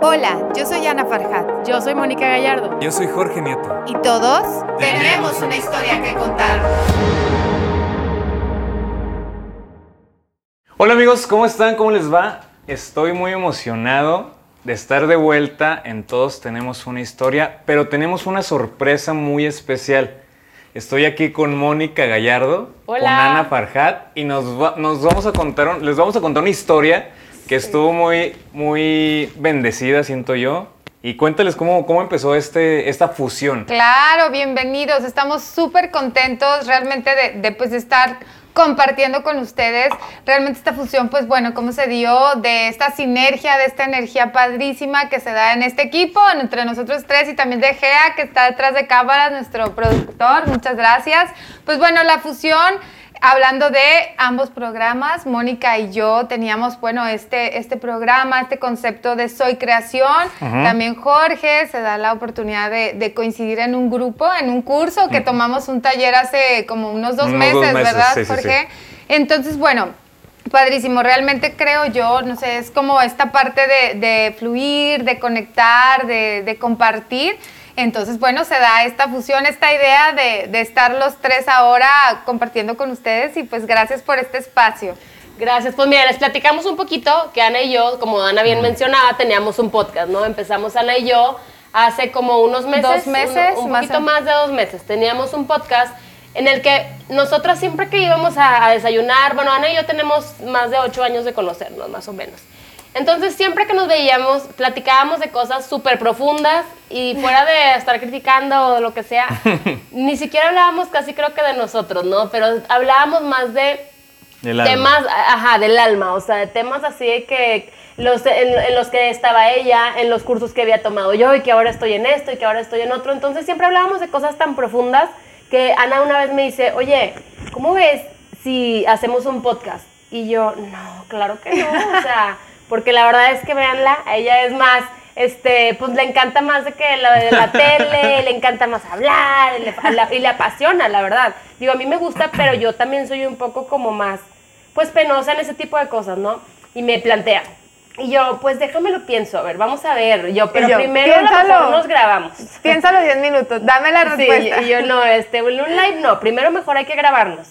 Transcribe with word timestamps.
Hola, 0.00 0.48
yo 0.56 0.64
soy 0.64 0.86
Ana 0.86 1.04
Farhat. 1.06 1.66
Yo 1.66 1.80
soy 1.80 1.94
Mónica 1.94 2.28
Gallardo. 2.28 2.78
Yo 2.80 2.90
soy 2.92 3.06
Jorge 3.08 3.40
Nieto. 3.40 3.82
Y 3.86 3.94
todos 4.02 4.42
tenemos 4.78 5.40
una 5.42 5.56
historia 5.56 6.02
que 6.02 6.14
contar. 6.14 6.60
Hola 10.76 10.92
amigos, 10.92 11.26
¿cómo 11.26 11.46
están? 11.46 11.74
¿Cómo 11.74 11.90
les 11.90 12.12
va? 12.12 12.42
Estoy 12.68 13.12
muy 13.12 13.32
emocionado 13.32 14.30
de 14.64 14.72
estar 14.72 15.06
de 15.06 15.16
vuelta 15.16 15.80
en 15.84 16.04
Todos 16.04 16.40
Tenemos 16.40 16.86
una 16.86 17.00
historia, 17.00 17.62
pero 17.66 17.88
tenemos 17.88 18.26
una 18.26 18.42
sorpresa 18.42 19.14
muy 19.14 19.46
especial. 19.46 20.18
Estoy 20.74 21.06
aquí 21.06 21.32
con 21.32 21.56
Mónica 21.56 22.06
Gallardo, 22.06 22.70
Hola. 22.86 23.00
con 23.00 23.08
Ana 23.08 23.44
Farhat 23.46 24.16
y 24.16 24.24
nos, 24.24 24.44
va- 24.60 24.74
nos 24.76 25.02
vamos 25.02 25.26
a 25.26 25.32
contar, 25.32 25.82
les 25.82 25.96
vamos 25.96 26.14
a 26.14 26.20
contar 26.20 26.42
una 26.42 26.50
historia 26.50 27.08
que 27.48 27.56
estuvo 27.56 27.92
muy, 27.92 28.36
muy 28.52 29.32
bendecida, 29.36 30.04
siento 30.04 30.36
yo. 30.36 30.68
Y 31.00 31.14
cuéntales 31.14 31.56
cómo, 31.56 31.86
cómo 31.86 32.02
empezó 32.02 32.34
este, 32.34 32.88
esta 32.88 33.08
fusión. 33.08 33.64
Claro, 33.64 34.30
bienvenidos. 34.30 35.04
Estamos 35.04 35.42
súper 35.42 35.90
contentos 35.90 36.66
realmente 36.66 37.10
de, 37.14 37.40
de, 37.40 37.52
pues, 37.52 37.70
de 37.70 37.78
estar 37.78 38.18
compartiendo 38.52 39.22
con 39.22 39.38
ustedes 39.38 39.92
realmente 40.26 40.58
esta 40.58 40.72
fusión, 40.72 41.10
pues 41.10 41.28
bueno, 41.28 41.54
cómo 41.54 41.70
se 41.70 41.86
dio 41.86 42.34
de 42.38 42.66
esta 42.66 42.90
sinergia, 42.90 43.56
de 43.56 43.66
esta 43.66 43.84
energía 43.84 44.32
padrísima 44.32 45.08
que 45.08 45.20
se 45.20 45.30
da 45.30 45.52
en 45.52 45.62
este 45.62 45.82
equipo, 45.82 46.20
entre 46.40 46.64
nosotros 46.64 47.04
tres 47.06 47.28
y 47.28 47.34
también 47.34 47.60
de 47.60 47.74
Gea, 47.74 48.14
que 48.16 48.22
está 48.22 48.46
detrás 48.46 48.74
de 48.74 48.88
cámaras, 48.88 49.30
nuestro 49.30 49.76
productor, 49.76 50.48
muchas 50.48 50.74
gracias. 50.74 51.30
Pues 51.64 51.78
bueno, 51.78 52.02
la 52.02 52.18
fusión, 52.18 52.74
hablando 53.20 53.70
de 53.70 53.80
ambos 54.16 54.50
programas, 54.50 55.26
Mónica 55.26 55.78
y 55.78 55.92
yo 55.92 56.26
teníamos, 56.26 56.80
bueno, 56.80 57.06
este, 57.06 57.58
este 57.58 57.76
programa, 57.76 58.40
este 58.40 58.58
concepto 58.58 59.16
de 59.16 59.28
Soy 59.28 59.56
Creación, 59.56 60.28
también 60.38 60.94
Jorge 60.94 61.66
se 61.68 61.80
da 61.80 61.98
la 61.98 62.12
oportunidad 62.12 62.70
de, 62.70 62.94
de 62.94 63.14
coincidir 63.14 63.58
en 63.58 63.74
un 63.74 63.90
grupo, 63.90 64.26
en 64.34 64.50
un 64.50 64.62
curso 64.62 65.08
que 65.08 65.20
tomamos 65.20 65.68
un 65.68 65.80
taller 65.80 66.14
hace 66.14 66.66
como 66.66 66.92
unos 66.92 67.16
dos, 67.16 67.26
Unos 67.26 67.38
meses, 67.38 67.54
dos 67.54 67.72
meses, 67.72 67.92
¿verdad, 67.92 68.14
sí, 68.14 68.20
sí, 68.20 68.26
sí. 68.26 68.32
Jorge? 68.32 68.68
Entonces, 69.08 69.58
bueno, 69.58 69.88
padrísimo. 70.50 71.02
Realmente 71.02 71.54
creo 71.54 71.86
yo, 71.86 72.22
no 72.22 72.36
sé, 72.36 72.58
es 72.58 72.70
como 72.70 73.00
esta 73.00 73.32
parte 73.32 73.62
de, 73.66 73.98
de 73.98 74.34
fluir, 74.38 75.04
de 75.04 75.18
conectar, 75.18 76.06
de, 76.06 76.42
de 76.44 76.56
compartir. 76.56 77.36
Entonces, 77.78 78.18
bueno, 78.18 78.44
se 78.44 78.58
da 78.58 78.82
esta 78.82 79.06
fusión, 79.06 79.46
esta 79.46 79.72
idea 79.72 80.12
de, 80.12 80.48
de 80.48 80.60
estar 80.60 80.90
los 80.94 81.16
tres 81.18 81.46
ahora 81.46 81.88
compartiendo 82.24 82.76
con 82.76 82.90
ustedes 82.90 83.36
y 83.36 83.44
pues 83.44 83.66
gracias 83.66 84.02
por 84.02 84.18
este 84.18 84.38
espacio. 84.38 84.96
Gracias. 85.38 85.76
Pues 85.76 85.86
mira, 85.86 86.04
les 86.06 86.16
platicamos 86.16 86.66
un 86.66 86.76
poquito 86.76 87.30
que 87.32 87.40
Ana 87.40 87.62
y 87.62 87.72
yo, 87.72 88.00
como 88.00 88.20
Ana 88.20 88.42
bien 88.42 88.60
mencionaba, 88.62 89.16
teníamos 89.16 89.60
un 89.60 89.70
podcast, 89.70 90.08
¿no? 90.08 90.24
Empezamos 90.24 90.74
Ana 90.74 90.98
y 90.98 91.08
yo 91.08 91.38
hace 91.72 92.10
como 92.10 92.40
unos 92.40 92.66
meses. 92.66 92.82
Dos 92.82 93.06
meses, 93.06 93.56
Un, 93.58 93.66
un 93.66 93.70
más 93.70 93.82
poquito 93.82 94.00
más 94.00 94.24
de 94.24 94.32
dos 94.32 94.50
meses. 94.50 94.82
Teníamos 94.82 95.32
un 95.32 95.46
podcast 95.46 95.96
en 96.34 96.48
el 96.48 96.62
que 96.62 96.84
nosotras 97.08 97.60
siempre 97.60 97.88
que 97.88 97.98
íbamos 97.98 98.36
a, 98.38 98.66
a 98.66 98.70
desayunar, 98.72 99.36
bueno, 99.36 99.52
Ana 99.52 99.70
y 99.70 99.76
yo 99.76 99.86
tenemos 99.86 100.40
más 100.40 100.72
de 100.72 100.78
ocho 100.78 101.04
años 101.04 101.24
de 101.24 101.32
conocernos, 101.32 101.88
más 101.88 102.08
o 102.08 102.12
menos. 102.12 102.40
Entonces, 102.98 103.34
siempre 103.34 103.66
que 103.66 103.74
nos 103.74 103.88
veíamos, 103.88 104.42
platicábamos 104.56 105.20
de 105.20 105.30
cosas 105.30 105.66
súper 105.66 105.98
profundas 105.98 106.64
y 106.90 107.16
fuera 107.20 107.44
de 107.44 107.74
estar 107.76 108.00
criticando 108.00 108.74
o 108.74 108.80
lo 108.80 108.94
que 108.94 109.02
sea, 109.02 109.26
ni 109.92 110.16
siquiera 110.16 110.48
hablábamos 110.48 110.88
casi 110.88 111.14
creo 111.14 111.34
que 111.34 111.42
de 111.42 111.54
nosotros, 111.54 112.04
¿no? 112.04 112.30
Pero 112.30 112.46
hablábamos 112.68 113.22
más 113.22 113.54
de 113.54 113.86
El 114.42 114.60
alma. 114.60 114.64
temas, 114.64 115.04
ajá, 115.08 115.58
del 115.58 115.78
alma, 115.78 116.14
o 116.14 116.20
sea, 116.20 116.36
de 116.36 116.46
temas 116.46 116.82
así 116.84 117.06
de 117.06 117.24
que 117.24 117.72
los, 117.96 118.24
en, 118.26 118.48
en 118.58 118.74
los 118.74 118.88
que 118.88 119.10
estaba 119.10 119.50
ella, 119.50 119.94
en 119.98 120.08
los 120.10 120.22
cursos 120.22 120.52
que 120.52 120.62
había 120.62 120.82
tomado 120.82 121.14
yo 121.14 121.34
y 121.34 121.42
que 121.42 121.52
ahora 121.52 121.70
estoy 121.70 121.94
en 121.94 122.06
esto 122.06 122.32
y 122.32 122.36
que 122.36 122.44
ahora 122.44 122.60
estoy 122.60 122.80
en 122.80 122.92
otro. 122.92 123.12
Entonces 123.12 123.44
siempre 123.44 123.66
hablábamos 123.66 124.00
de 124.00 124.08
cosas 124.08 124.36
tan 124.38 124.54
profundas 124.56 125.10
que 125.50 125.74
Ana 125.76 126.02
una 126.02 126.18
vez 126.18 126.32
me 126.32 126.44
dice, 126.44 126.72
oye, 126.72 127.14
¿cómo 127.52 127.74
ves 127.74 128.02
si 128.42 128.84
hacemos 128.86 129.26
un 129.26 129.42
podcast? 129.42 129.84
Y 130.10 130.28
yo, 130.28 130.54
no, 130.56 131.04
claro 131.08 131.40
que 131.40 131.50
no, 131.50 131.68
o 131.68 132.02
sea, 132.02 132.38
porque 132.68 132.92
la 132.92 133.06
verdad 133.06 133.32
es 133.32 133.44
que 133.44 133.54
véanla, 133.54 133.98
a 134.06 134.16
ella 134.16 134.42
es 134.42 134.52
más, 134.52 134.82
este, 135.16 135.74
pues 135.78 135.92
le 135.94 136.02
encanta 136.02 136.40
más 136.42 136.64
de 136.64 136.72
que 136.72 136.96
lo 136.98 137.10
de 137.12 137.32
la 137.32 137.50
tele, 137.50 138.22
le 138.24 138.30
encanta 138.30 138.66
más 138.66 138.84
hablar, 138.84 139.52
le, 139.60 139.74
la- 139.92 140.14
y 140.14 140.18
le 140.20 140.28
apasiona, 140.28 140.88
la 140.88 141.02
verdad. 141.02 141.34
Digo, 141.58 141.72
a 141.72 141.76
mí 141.76 141.86
me 141.86 141.96
gusta, 141.96 142.30
pero 142.36 142.54
yo 142.54 142.74
también 142.74 143.08
soy 143.08 143.26
un 143.26 143.36
poco 143.36 143.66
como 143.66 143.90
más, 143.90 144.20
pues 144.74 144.90
penosa 144.90 145.32
en 145.32 145.40
ese 145.40 145.54
tipo 145.54 145.76
de 145.78 145.88
cosas, 145.88 146.18
¿no? 146.18 146.40
Y 146.74 146.82
me 146.82 146.98
plantea. 147.00 147.42
Y 148.00 148.12
yo, 148.12 148.38
pues 148.40 148.60
déjame 148.60 148.90
lo 148.90 149.04
pienso, 149.06 149.38
a 149.38 149.42
ver, 149.42 149.56
vamos 149.56 149.84
a 149.84 149.92
ver. 149.94 150.32
Yo, 150.32 150.52
pero 150.52 150.68
yo, 150.68 150.76
primero 150.76 151.12
a 151.14 151.16
lo 151.16 151.22
mejor 151.24 151.40
piénsalo. 151.46 151.70
nos 151.70 151.86
grabamos. 151.88 152.32
Piénsalo 152.62 153.00
10 153.00 153.16
minutos, 153.16 153.66
dame 153.66 153.90
la 153.90 154.02
Sí, 154.16 154.24
respuesta. 154.24 154.62
y 154.62 154.68
yo 154.68 154.82
no, 154.82 155.02
este, 155.02 155.38
en 155.38 155.46
un 155.46 155.54
live 155.76 155.96
no, 156.00 156.20
primero 156.20 156.52
mejor 156.52 156.76
hay 156.76 156.84
que 156.84 156.94
grabarnos. 156.94 157.48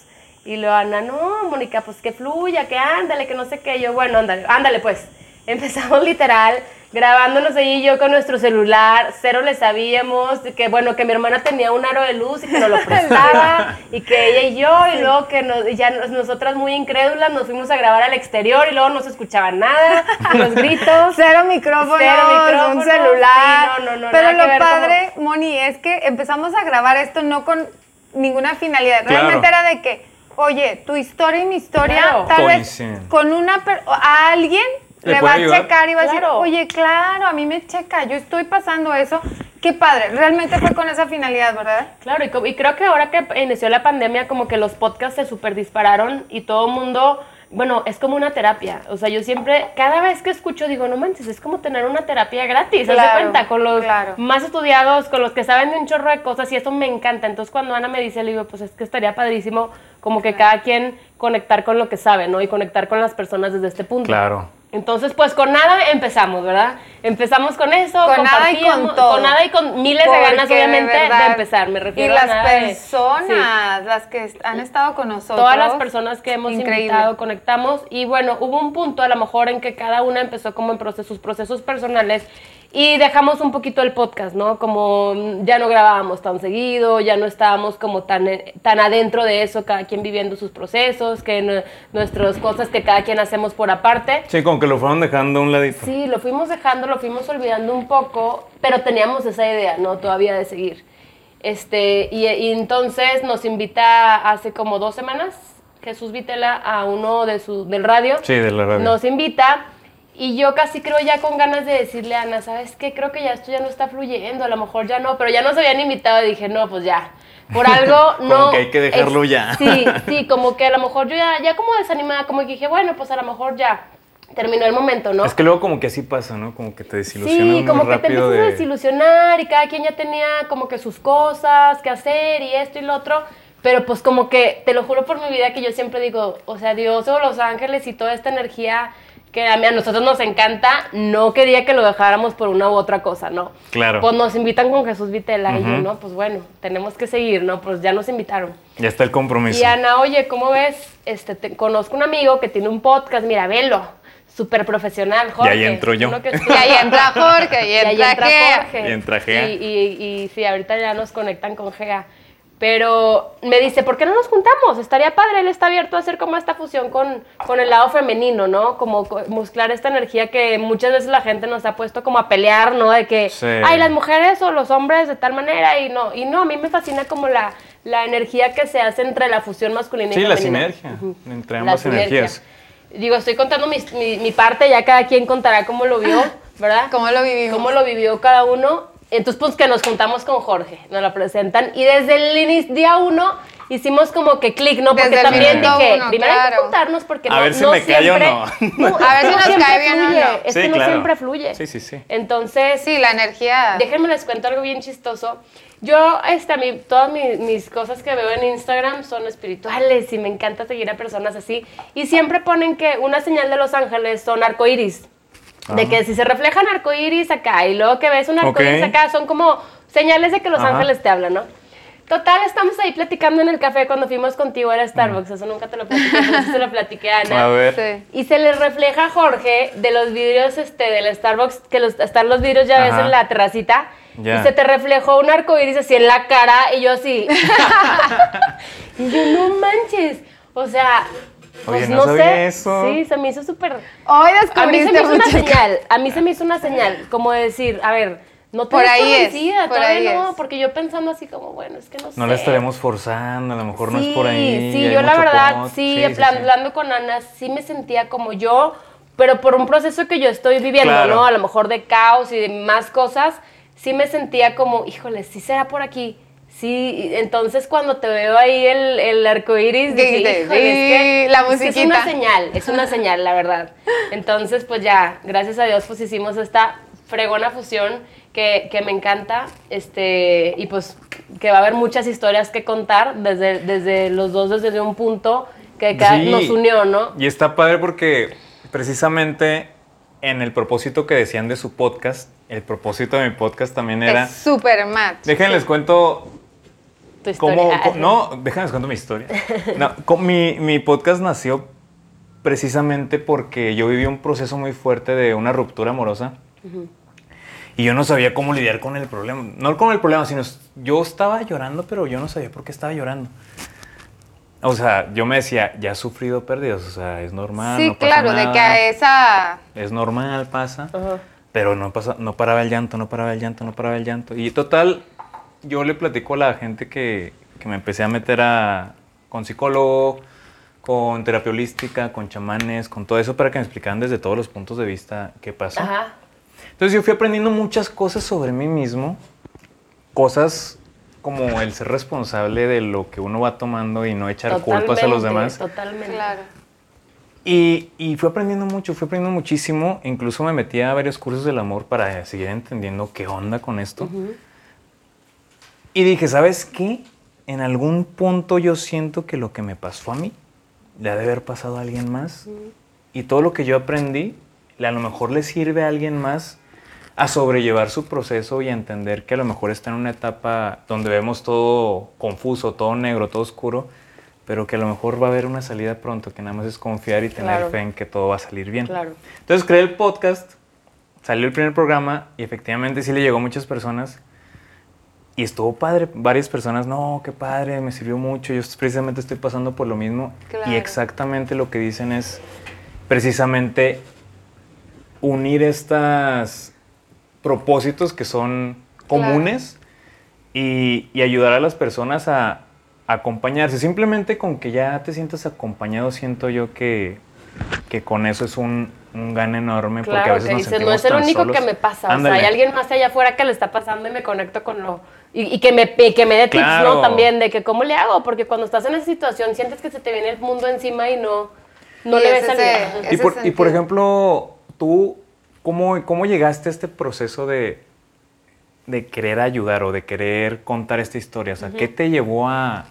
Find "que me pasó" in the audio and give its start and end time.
359.52-360.12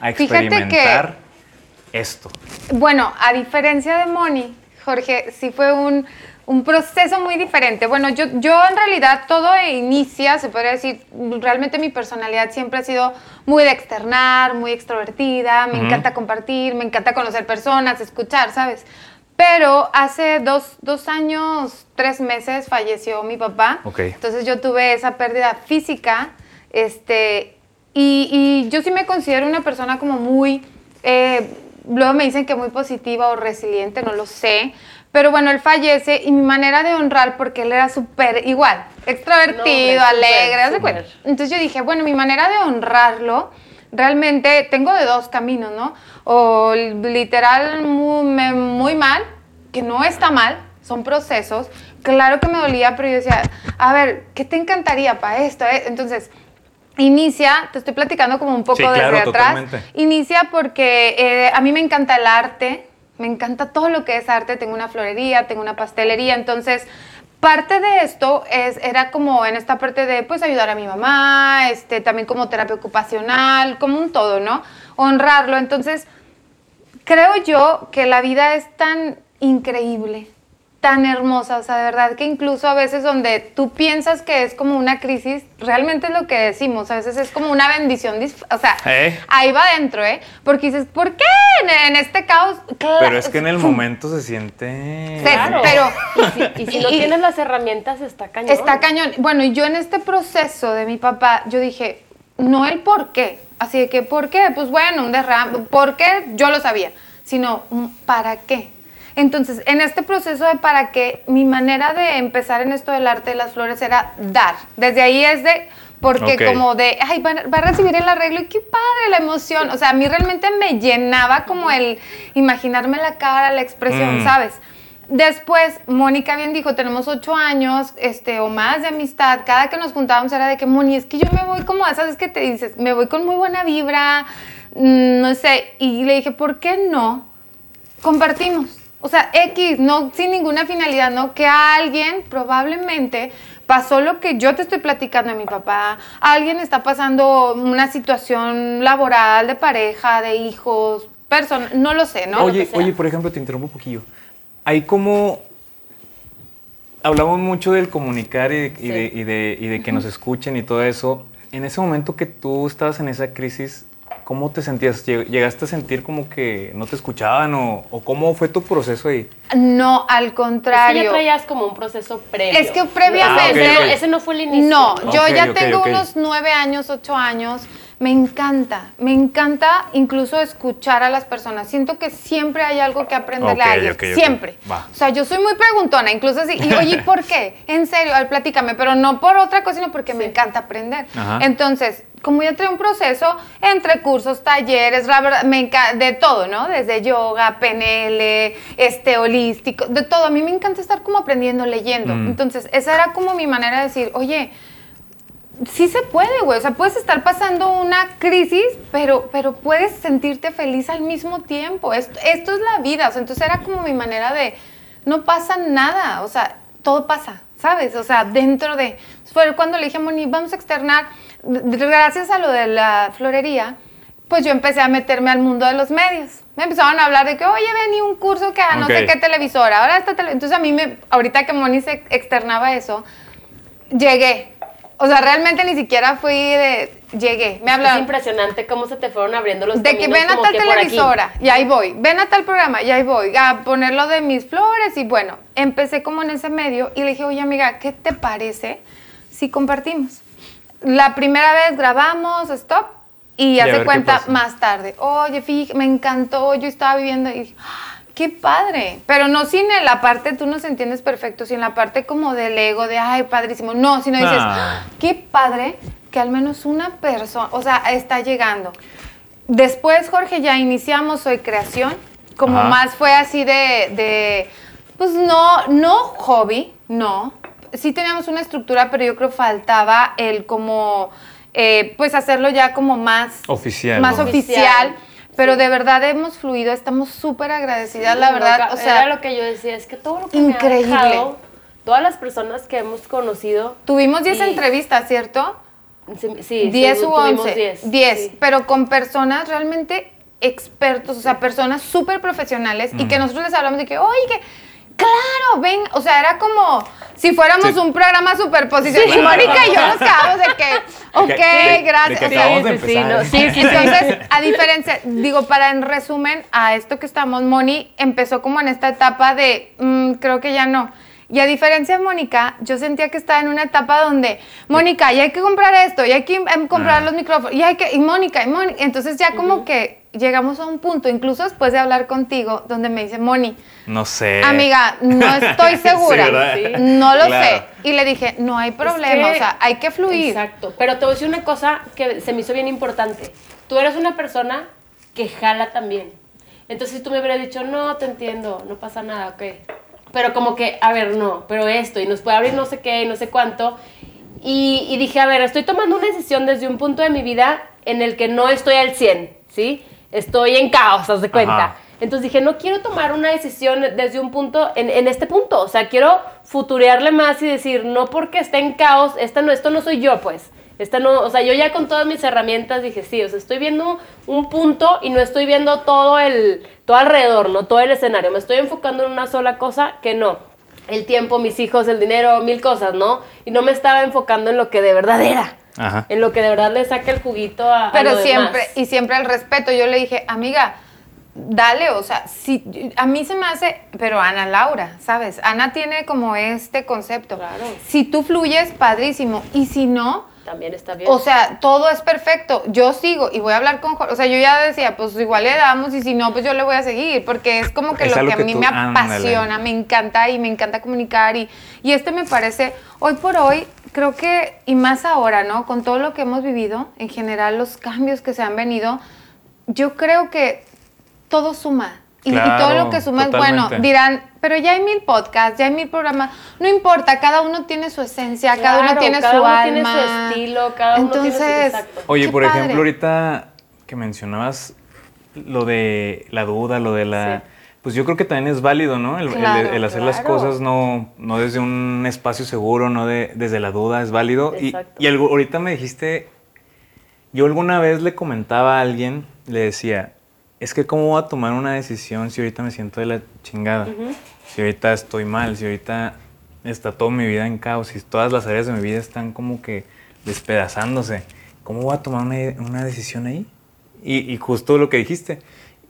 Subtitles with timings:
[0.00, 1.16] a que- experimentar
[1.92, 2.30] esto?
[2.72, 6.06] Bueno, a diferencia de Moni, Jorge, sí fue un,
[6.46, 7.86] un proceso muy diferente.
[7.86, 11.04] Bueno, yo, yo en realidad todo inicia, se podría decir,
[11.40, 13.12] realmente mi personalidad siempre ha sido
[13.46, 18.84] muy de externar, muy extrovertida, me encanta compartir, me encanta conocer personas, escuchar, ¿sabes?
[19.36, 23.80] Pero hace dos, dos años, tres meses falleció mi papá.
[23.84, 24.00] Ok.
[24.00, 26.30] Entonces yo tuve esa pérdida física.
[26.70, 27.56] Este,
[27.94, 30.64] y, y yo sí me considero una persona como muy,
[31.02, 31.48] eh,
[31.88, 34.72] luego me dicen que muy positiva o resiliente, no lo sé.
[35.14, 40.00] Pero bueno, él fallece y mi manera de honrar, porque él era súper igual, extrovertido,
[40.00, 41.04] No, alegre, súper, haz de cuenta.
[41.04, 41.30] súper.
[41.30, 43.52] Entonces yo dije, bueno, mi manera de honrarlo,
[43.92, 45.94] realmente tengo de dos caminos, ¿no?
[46.24, 49.22] O literal muy, muy mal,
[49.72, 51.68] que no está mal, son procesos.
[52.02, 53.42] Claro que me dolía, pero yo decía,
[53.78, 55.64] a ver, ¿qué te encantaría para esto?
[55.64, 55.84] eh?
[55.86, 56.28] Entonces,
[56.96, 59.46] inicia, te estoy platicando como un poco Sí, claro, desde atrás.
[59.54, 59.80] totalmente.
[59.94, 64.28] Inicia porque eh, a mí me encanta el arte, me encanta todo lo que es
[64.28, 66.86] arte, tengo una florería, tengo una pastelería, entonces
[67.40, 71.68] parte de esto es, era como en esta parte de pues ayudar a mi mamá,
[71.70, 74.62] este, también como terapia ocupacional, como un todo, ¿no?
[74.96, 76.06] Honrarlo, entonces
[77.04, 80.28] creo yo que la vida es tan increíble,
[80.84, 84.52] tan hermosa, o sea, de verdad que incluso a veces donde tú piensas que es
[84.52, 88.16] como una crisis, realmente es lo que decimos, a veces es como una bendición,
[88.50, 89.18] o sea, ¿Eh?
[89.28, 90.20] ahí va adentro, ¿eh?
[90.42, 91.24] Porque dices, ¿por qué
[91.62, 92.58] en, en este caos?
[92.76, 95.20] Claro, Pero es que en el momento se siente...
[95.22, 95.62] Claro.
[95.62, 95.90] pero
[96.58, 98.50] Y si no y- tienes las herramientas, está cañón.
[98.50, 99.12] Está cañón.
[99.16, 102.02] Bueno, y yo en este proceso de mi papá, yo dije,
[102.36, 103.38] no el por qué.
[103.58, 104.50] Así de que, ¿por qué?
[104.54, 105.60] Pues bueno, un derrame.
[105.60, 106.26] ¿Por qué?
[106.34, 106.90] Yo lo sabía.
[107.24, 108.68] Sino, un ¿para qué?
[109.16, 113.30] Entonces, en este proceso de para qué, mi manera de empezar en esto del arte
[113.30, 114.56] de las flores era dar.
[114.76, 115.68] Desde ahí es de,
[116.00, 119.70] porque como de, ay, va, va a recibir el arreglo y qué padre la emoción.
[119.70, 121.98] O sea, a mí realmente me llenaba como el
[122.34, 124.24] imaginarme la cara, la expresión, Mm.
[124.24, 124.54] ¿sabes?
[125.08, 129.40] Después, Mónica bien dijo, tenemos ocho años este, o más de amistad.
[129.44, 131.90] Cada que nos juntábamos era de que, Moni, es que yo me voy como a
[131.90, 134.26] esas es que te dices, me voy con muy buena vibra,
[134.74, 135.74] mm, no sé.
[135.78, 137.26] Y le dije, ¿por qué no?
[138.02, 138.83] Compartimos.
[139.06, 141.34] O sea, X, no sin ninguna finalidad, ¿no?
[141.34, 143.32] Que a alguien probablemente
[143.66, 145.98] pasó lo que yo te estoy platicando de mi papá.
[146.22, 152.44] Alguien está pasando una situación laboral, de pareja, de hijos, persona, no lo sé, ¿no?
[152.44, 154.00] Oye, oye, por ejemplo, te interrumpo un poquillo.
[154.64, 155.40] Hay como...
[157.02, 160.62] Hablamos mucho del comunicar y, y de, y de- y de que nos escuchen y
[160.62, 161.26] todo eso.
[161.52, 163.84] En ese momento que tú estabas en esa crisis,
[164.24, 165.06] ¿cómo te sentías?
[165.06, 169.08] Lleg- ¿Llegaste a sentir como que no te escuchaban o, o cómo fue tu proceso
[169.08, 169.28] ahí?
[169.56, 171.02] No, al Es que contrario.
[171.04, 172.58] ya traías como un proceso previo.
[172.58, 173.84] Es que previamente- Ah, ok, ok.
[173.86, 173.92] ok.
[173.92, 174.68] Ese no fue el inicio.
[174.70, 177.62] No, yo Ok, ya tengo unos nueve años, ocho años.
[178.00, 181.68] Me encanta, me encanta incluso escuchar a las personas.
[181.68, 184.02] Siento que siempre hay algo que aprenderle a ok.
[184.14, 184.58] siempre.
[184.68, 186.54] O sea, yo soy muy preguntona, incluso así.
[186.60, 187.62] Y oye, ¿por qué?
[187.68, 191.06] En serio, a ver, platícame, pero no por otra cosa, sino porque me encanta aprender.
[191.16, 191.38] Ajá.
[191.42, 196.48] Entonces, como ya trae un proceso entre cursos, talleres, la verdad, me enca- de todo,
[196.48, 196.66] ¿no?
[196.66, 200.24] Desde yoga, PNL, este, holístico, de todo.
[200.24, 202.14] A mí me encanta estar como aprendiendo, leyendo.
[202.14, 202.26] Mm.
[202.28, 204.50] Entonces, esa era como mi manera de decir, oye,
[205.70, 206.58] sí se puede, güey.
[206.58, 211.92] O sea, puedes estar pasando una crisis, pero, pero puedes sentirte feliz al mismo tiempo.
[211.92, 213.08] Esto, esto es la vida.
[213.08, 214.54] O sea, entonces era como mi manera de,
[215.04, 216.22] no pasa nada.
[216.22, 217.94] O sea, todo pasa, ¿sabes?
[217.96, 218.98] O sea, dentro de...
[219.32, 221.06] Fue cuando le dije a Moni, vamos a externar,
[221.46, 223.76] gracias a lo de la florería,
[224.28, 226.40] pues yo empecé a meterme al mundo de los medios.
[226.56, 229.16] Me empezaron a hablar de que, oye, vení un curso que a no sé qué
[229.16, 230.32] televisora, ahora esta tele-".
[230.32, 233.04] Entonces a mí, me, ahorita que Moni se externaba eso,
[233.90, 234.52] llegué.
[234.96, 236.92] O sea, realmente ni siquiera fui de...
[237.12, 237.60] Llegué.
[237.62, 240.42] Me Es hablaron impresionante cómo se te fueron abriendo los de que caminos ven a
[240.42, 243.94] tal que televisora y ahí voy, ven a tal programa y ahí voy, a poner
[243.94, 247.40] lo de mis flores y bueno, empecé como en ese medio y le dije, oye
[247.40, 248.80] amiga, ¿qué te parece
[249.30, 250.23] si compartimos?
[250.84, 252.86] La primera vez grabamos, stop,
[253.36, 256.96] y Y a hace ver qué cuenta más tarde, oye, fíjate, me encantó, yo estaba
[256.96, 261.44] viviendo y dije, "Ah, qué padre, pero no sin la parte, tú nos entiendes perfecto,
[261.44, 264.82] sin la parte como del ego, de, ay, padrísimo, no, sino dices, Ah.
[265.00, 265.76] qué padre
[266.12, 268.72] que al menos una persona, o sea, está llegando.
[269.48, 271.92] Después, Jorge, ya iniciamos Soy Creación,
[272.36, 272.68] como Ajá.
[272.68, 274.50] más fue así de, de,
[274.96, 277.32] pues no, no hobby, no.
[277.74, 281.10] Sí teníamos una estructura, pero yo creo faltaba el como,
[281.52, 284.88] eh, pues hacerlo ya como más Oficial, Más oficial.
[284.88, 284.94] Oficial,
[285.36, 285.58] Pero sí.
[285.58, 288.72] de verdad hemos fluido, estamos súper agradecidas, la verdad.
[288.72, 290.86] O sea, era lo que yo decía, es que todo lo que increíble.
[290.88, 291.36] me ha dejado,
[291.84, 295.56] todas las personas que hemos conocido, tuvimos 10 Y- entrevistas, ¿cierto?
[296.20, 297.54] sí, sí 10 u tuvimos 11.
[297.54, 297.90] 10.
[297.90, 298.36] 10, sí.
[298.38, 303.78] pero con personas realmente expertos, o sea, personas súper profesionales y que nosotros les hablamos
[303.78, 304.40] de que, oye, que
[305.04, 307.78] claro, ven, o sea, era como si fuéramos Sí.
[307.78, 309.04] un programa superposición.
[309.10, 309.18] Sí.
[309.18, 310.70] Y Mónica y yo nos quedamos de que,
[311.14, 312.18] ok, de- de gracias.
[312.20, 313.60] que O sea, acabamos de sí, no, sí, sí, sí.
[313.60, 318.68] entonces, a diferencia, digo, para en resumen a esto que estamos, Moni empezó como en
[318.68, 320.90] esta etapa de, mm, creo que ya no.
[321.28, 324.38] Y a diferencia de Mónica, yo sentía que estaba en una etapa donde,
[324.68, 327.04] Mónica, ya hay que comprar esto, ya hay que em, comprar Ah.
[327.04, 328.82] los micrófonos, y hay que, y Mónica, y Mónica.
[328.84, 333.04] Entonces ya como que llegamos a un punto, incluso después de hablar contigo, donde me
[333.04, 334.42] dice, Moni, No sé.
[334.44, 336.54] amiga, no estoy segura.
[336.54, 336.62] Sí.
[336.78, 337.46] no lo Claro.
[337.46, 337.62] sé.
[337.88, 340.28] Y le dije, no hay problema, que- o sea, hay que fluir.
[340.28, 340.74] Exacto.
[340.78, 343.32] Pero te voy a decir una cosa que se me hizo bien importante.
[343.66, 344.68] Tú eres una persona
[345.14, 346.12] que jala también.
[346.68, 349.42] Entonces, si tú me hubieras dicho, no, te entiendo, no pasa nada, ok.
[350.14, 353.02] Pero como que, a ver, no, pero esto, y nos puede abrir no sé qué,
[353.02, 353.76] y no sé cuánto.
[354.42, 357.62] Y, y dije, a ver, estoy tomando una decisión desde un punto de mi vida
[357.84, 359.84] en el que no estoy al 100, ¿sí?
[360.12, 361.56] Estoy en caos, haz de cuenta.
[361.56, 361.76] Ajá.
[362.00, 365.60] Entonces dije, no quiero tomar una decisión desde un punto, en, en este punto.
[365.60, 369.70] O sea, quiero futurearle más y decir, no porque esté en caos, esta no, esto
[369.70, 370.50] no soy yo, pues.
[370.78, 373.58] Esta no, o sea, yo ya con todas mis herramientas dije, sí, o sea, estoy
[373.58, 378.30] viendo un punto y no estoy viendo todo el, todo alrededor, no todo el escenario.
[378.30, 380.38] Me estoy enfocando en una sola cosa que no.
[380.88, 383.20] El tiempo, mis hijos, el dinero, mil cosas, ¿no?
[383.44, 385.56] Y no me estaba enfocando en lo que de verdad era.
[385.78, 386.06] Ajá.
[386.08, 388.76] En lo que de verdad le saca el juguito a, a Pero lo siempre, demás.
[388.76, 389.72] y siempre el respeto.
[389.72, 390.76] Yo le dije, amiga,
[391.34, 395.40] dale, o sea, si, a mí se me hace, pero Ana Laura, ¿sabes?
[395.42, 397.38] Ana tiene como este concepto.
[397.38, 397.64] Claro.
[397.86, 399.42] Si tú fluyes, padrísimo.
[399.52, 401.10] Y si no, También está bien.
[401.10, 402.62] o sea, todo es perfecto.
[402.66, 404.12] Yo sigo y voy a hablar con Jorge.
[404.12, 406.62] O sea, yo ya decía, pues igual le damos y si no, pues yo le
[406.62, 407.24] voy a seguir.
[407.24, 409.14] Porque es como que Es lo algo que a que mí tú- me ándale.
[409.14, 411.36] apasiona, me encanta y me encanta comunicar.
[411.36, 411.48] Y,
[411.82, 415.64] y este me parece, hoy por hoy, creo que, y más ahora, ¿no?
[415.66, 419.00] Con todo lo que hemos vivido, en general, los cambios que se han venido,
[419.66, 420.62] yo creo que
[421.28, 422.00] todo suma.
[422.24, 423.68] Y, y todo lo que suma es bueno.
[423.80, 426.30] Dirán, pero ya hay mil podcasts, ya hay mil programas.
[426.58, 429.64] No importa, cada uno tiene su esencia, cada uno tiene cada su uno alma.
[429.64, 432.00] tiene su estilo, cada uno tiene su- Entonces, exacto.
[432.06, 432.58] Oye, por padre.
[432.58, 433.48] ejemplo, ahorita
[433.86, 434.74] que mencionabas
[435.34, 437.42] lo de la duda, lo de la...
[437.44, 437.50] Sí.
[437.82, 439.18] Pues yo creo que también es válido, ¿no?
[439.18, 443.32] El, el- Claro, el hacer las cosas no, no desde un espacio seguro, no de,
[443.34, 444.54] desde la duda, es válido.
[444.58, 446.30] Y, y algo, ahorita me dijiste,
[447.34, 450.14] yo alguna vez le comentaba a alguien, le decía,
[450.60, 453.88] es que cómo voy a tomar una decisión si ahorita me siento de la chingada,
[454.46, 456.14] si ahorita estoy mal, si ahorita
[456.64, 459.60] está toda mi vida en caos, si todas las áreas de mi vida están como
[459.60, 459.84] que
[460.24, 461.22] despedazándose,
[461.62, 462.36] ¿cómo voy a tomar una,
[462.66, 463.46] una decisión ahí?
[464.02, 465.40] Y, y justo lo que dijiste.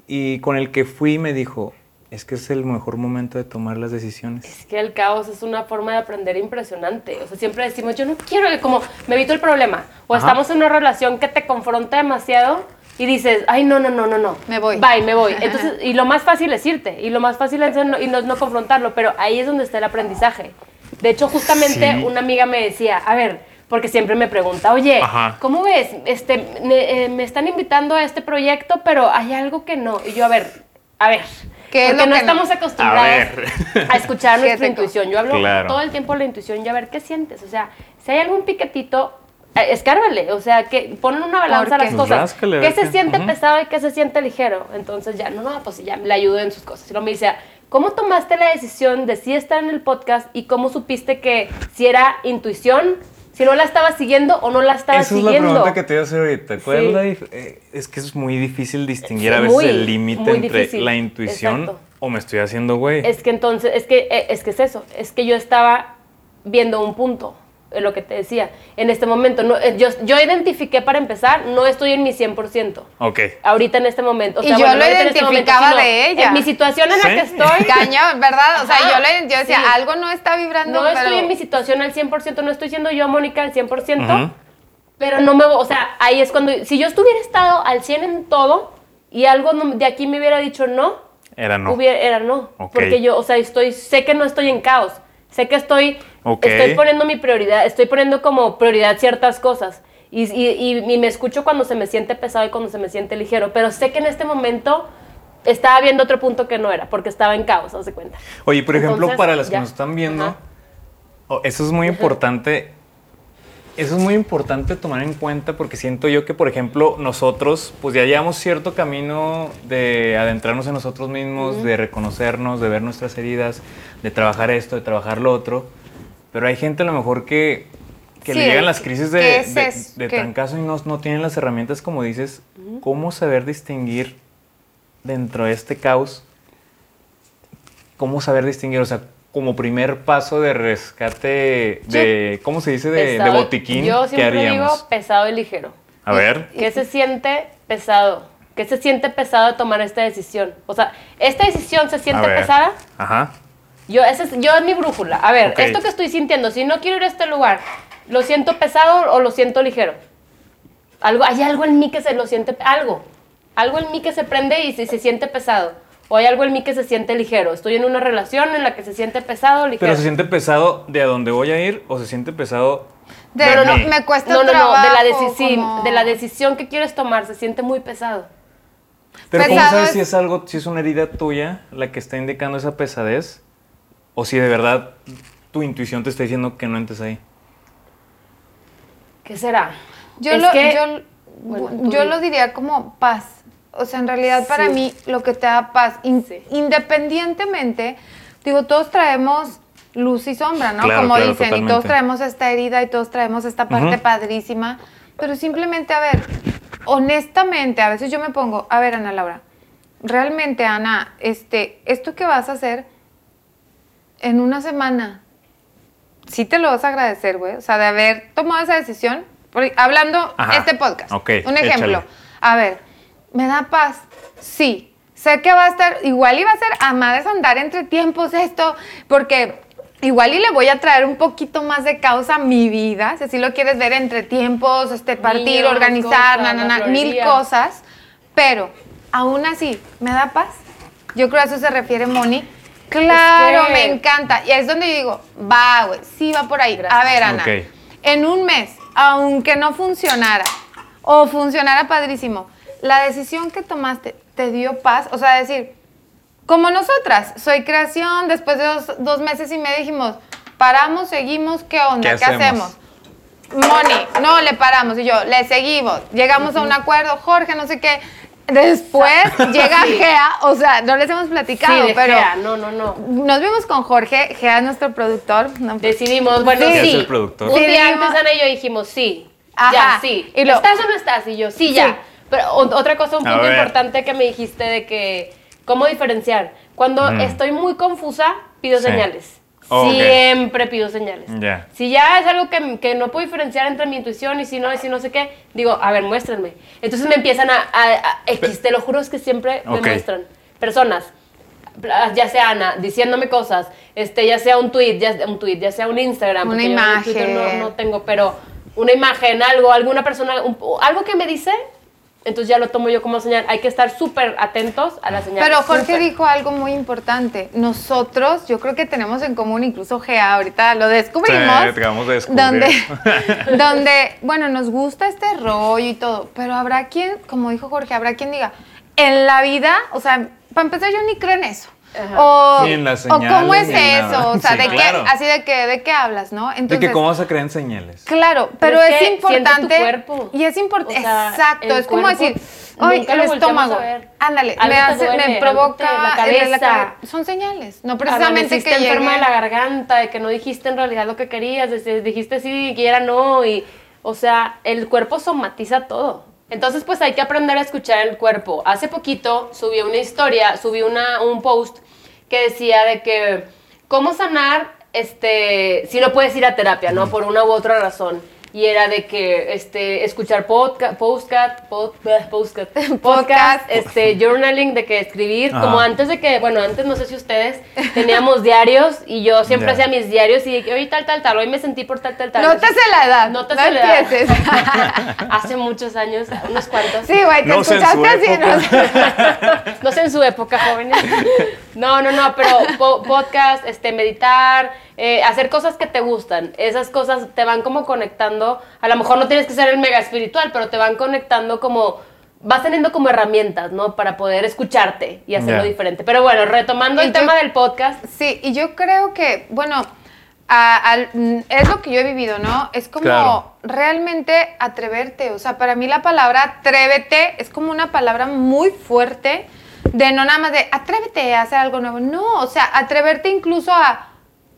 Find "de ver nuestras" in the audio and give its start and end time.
122.61-123.19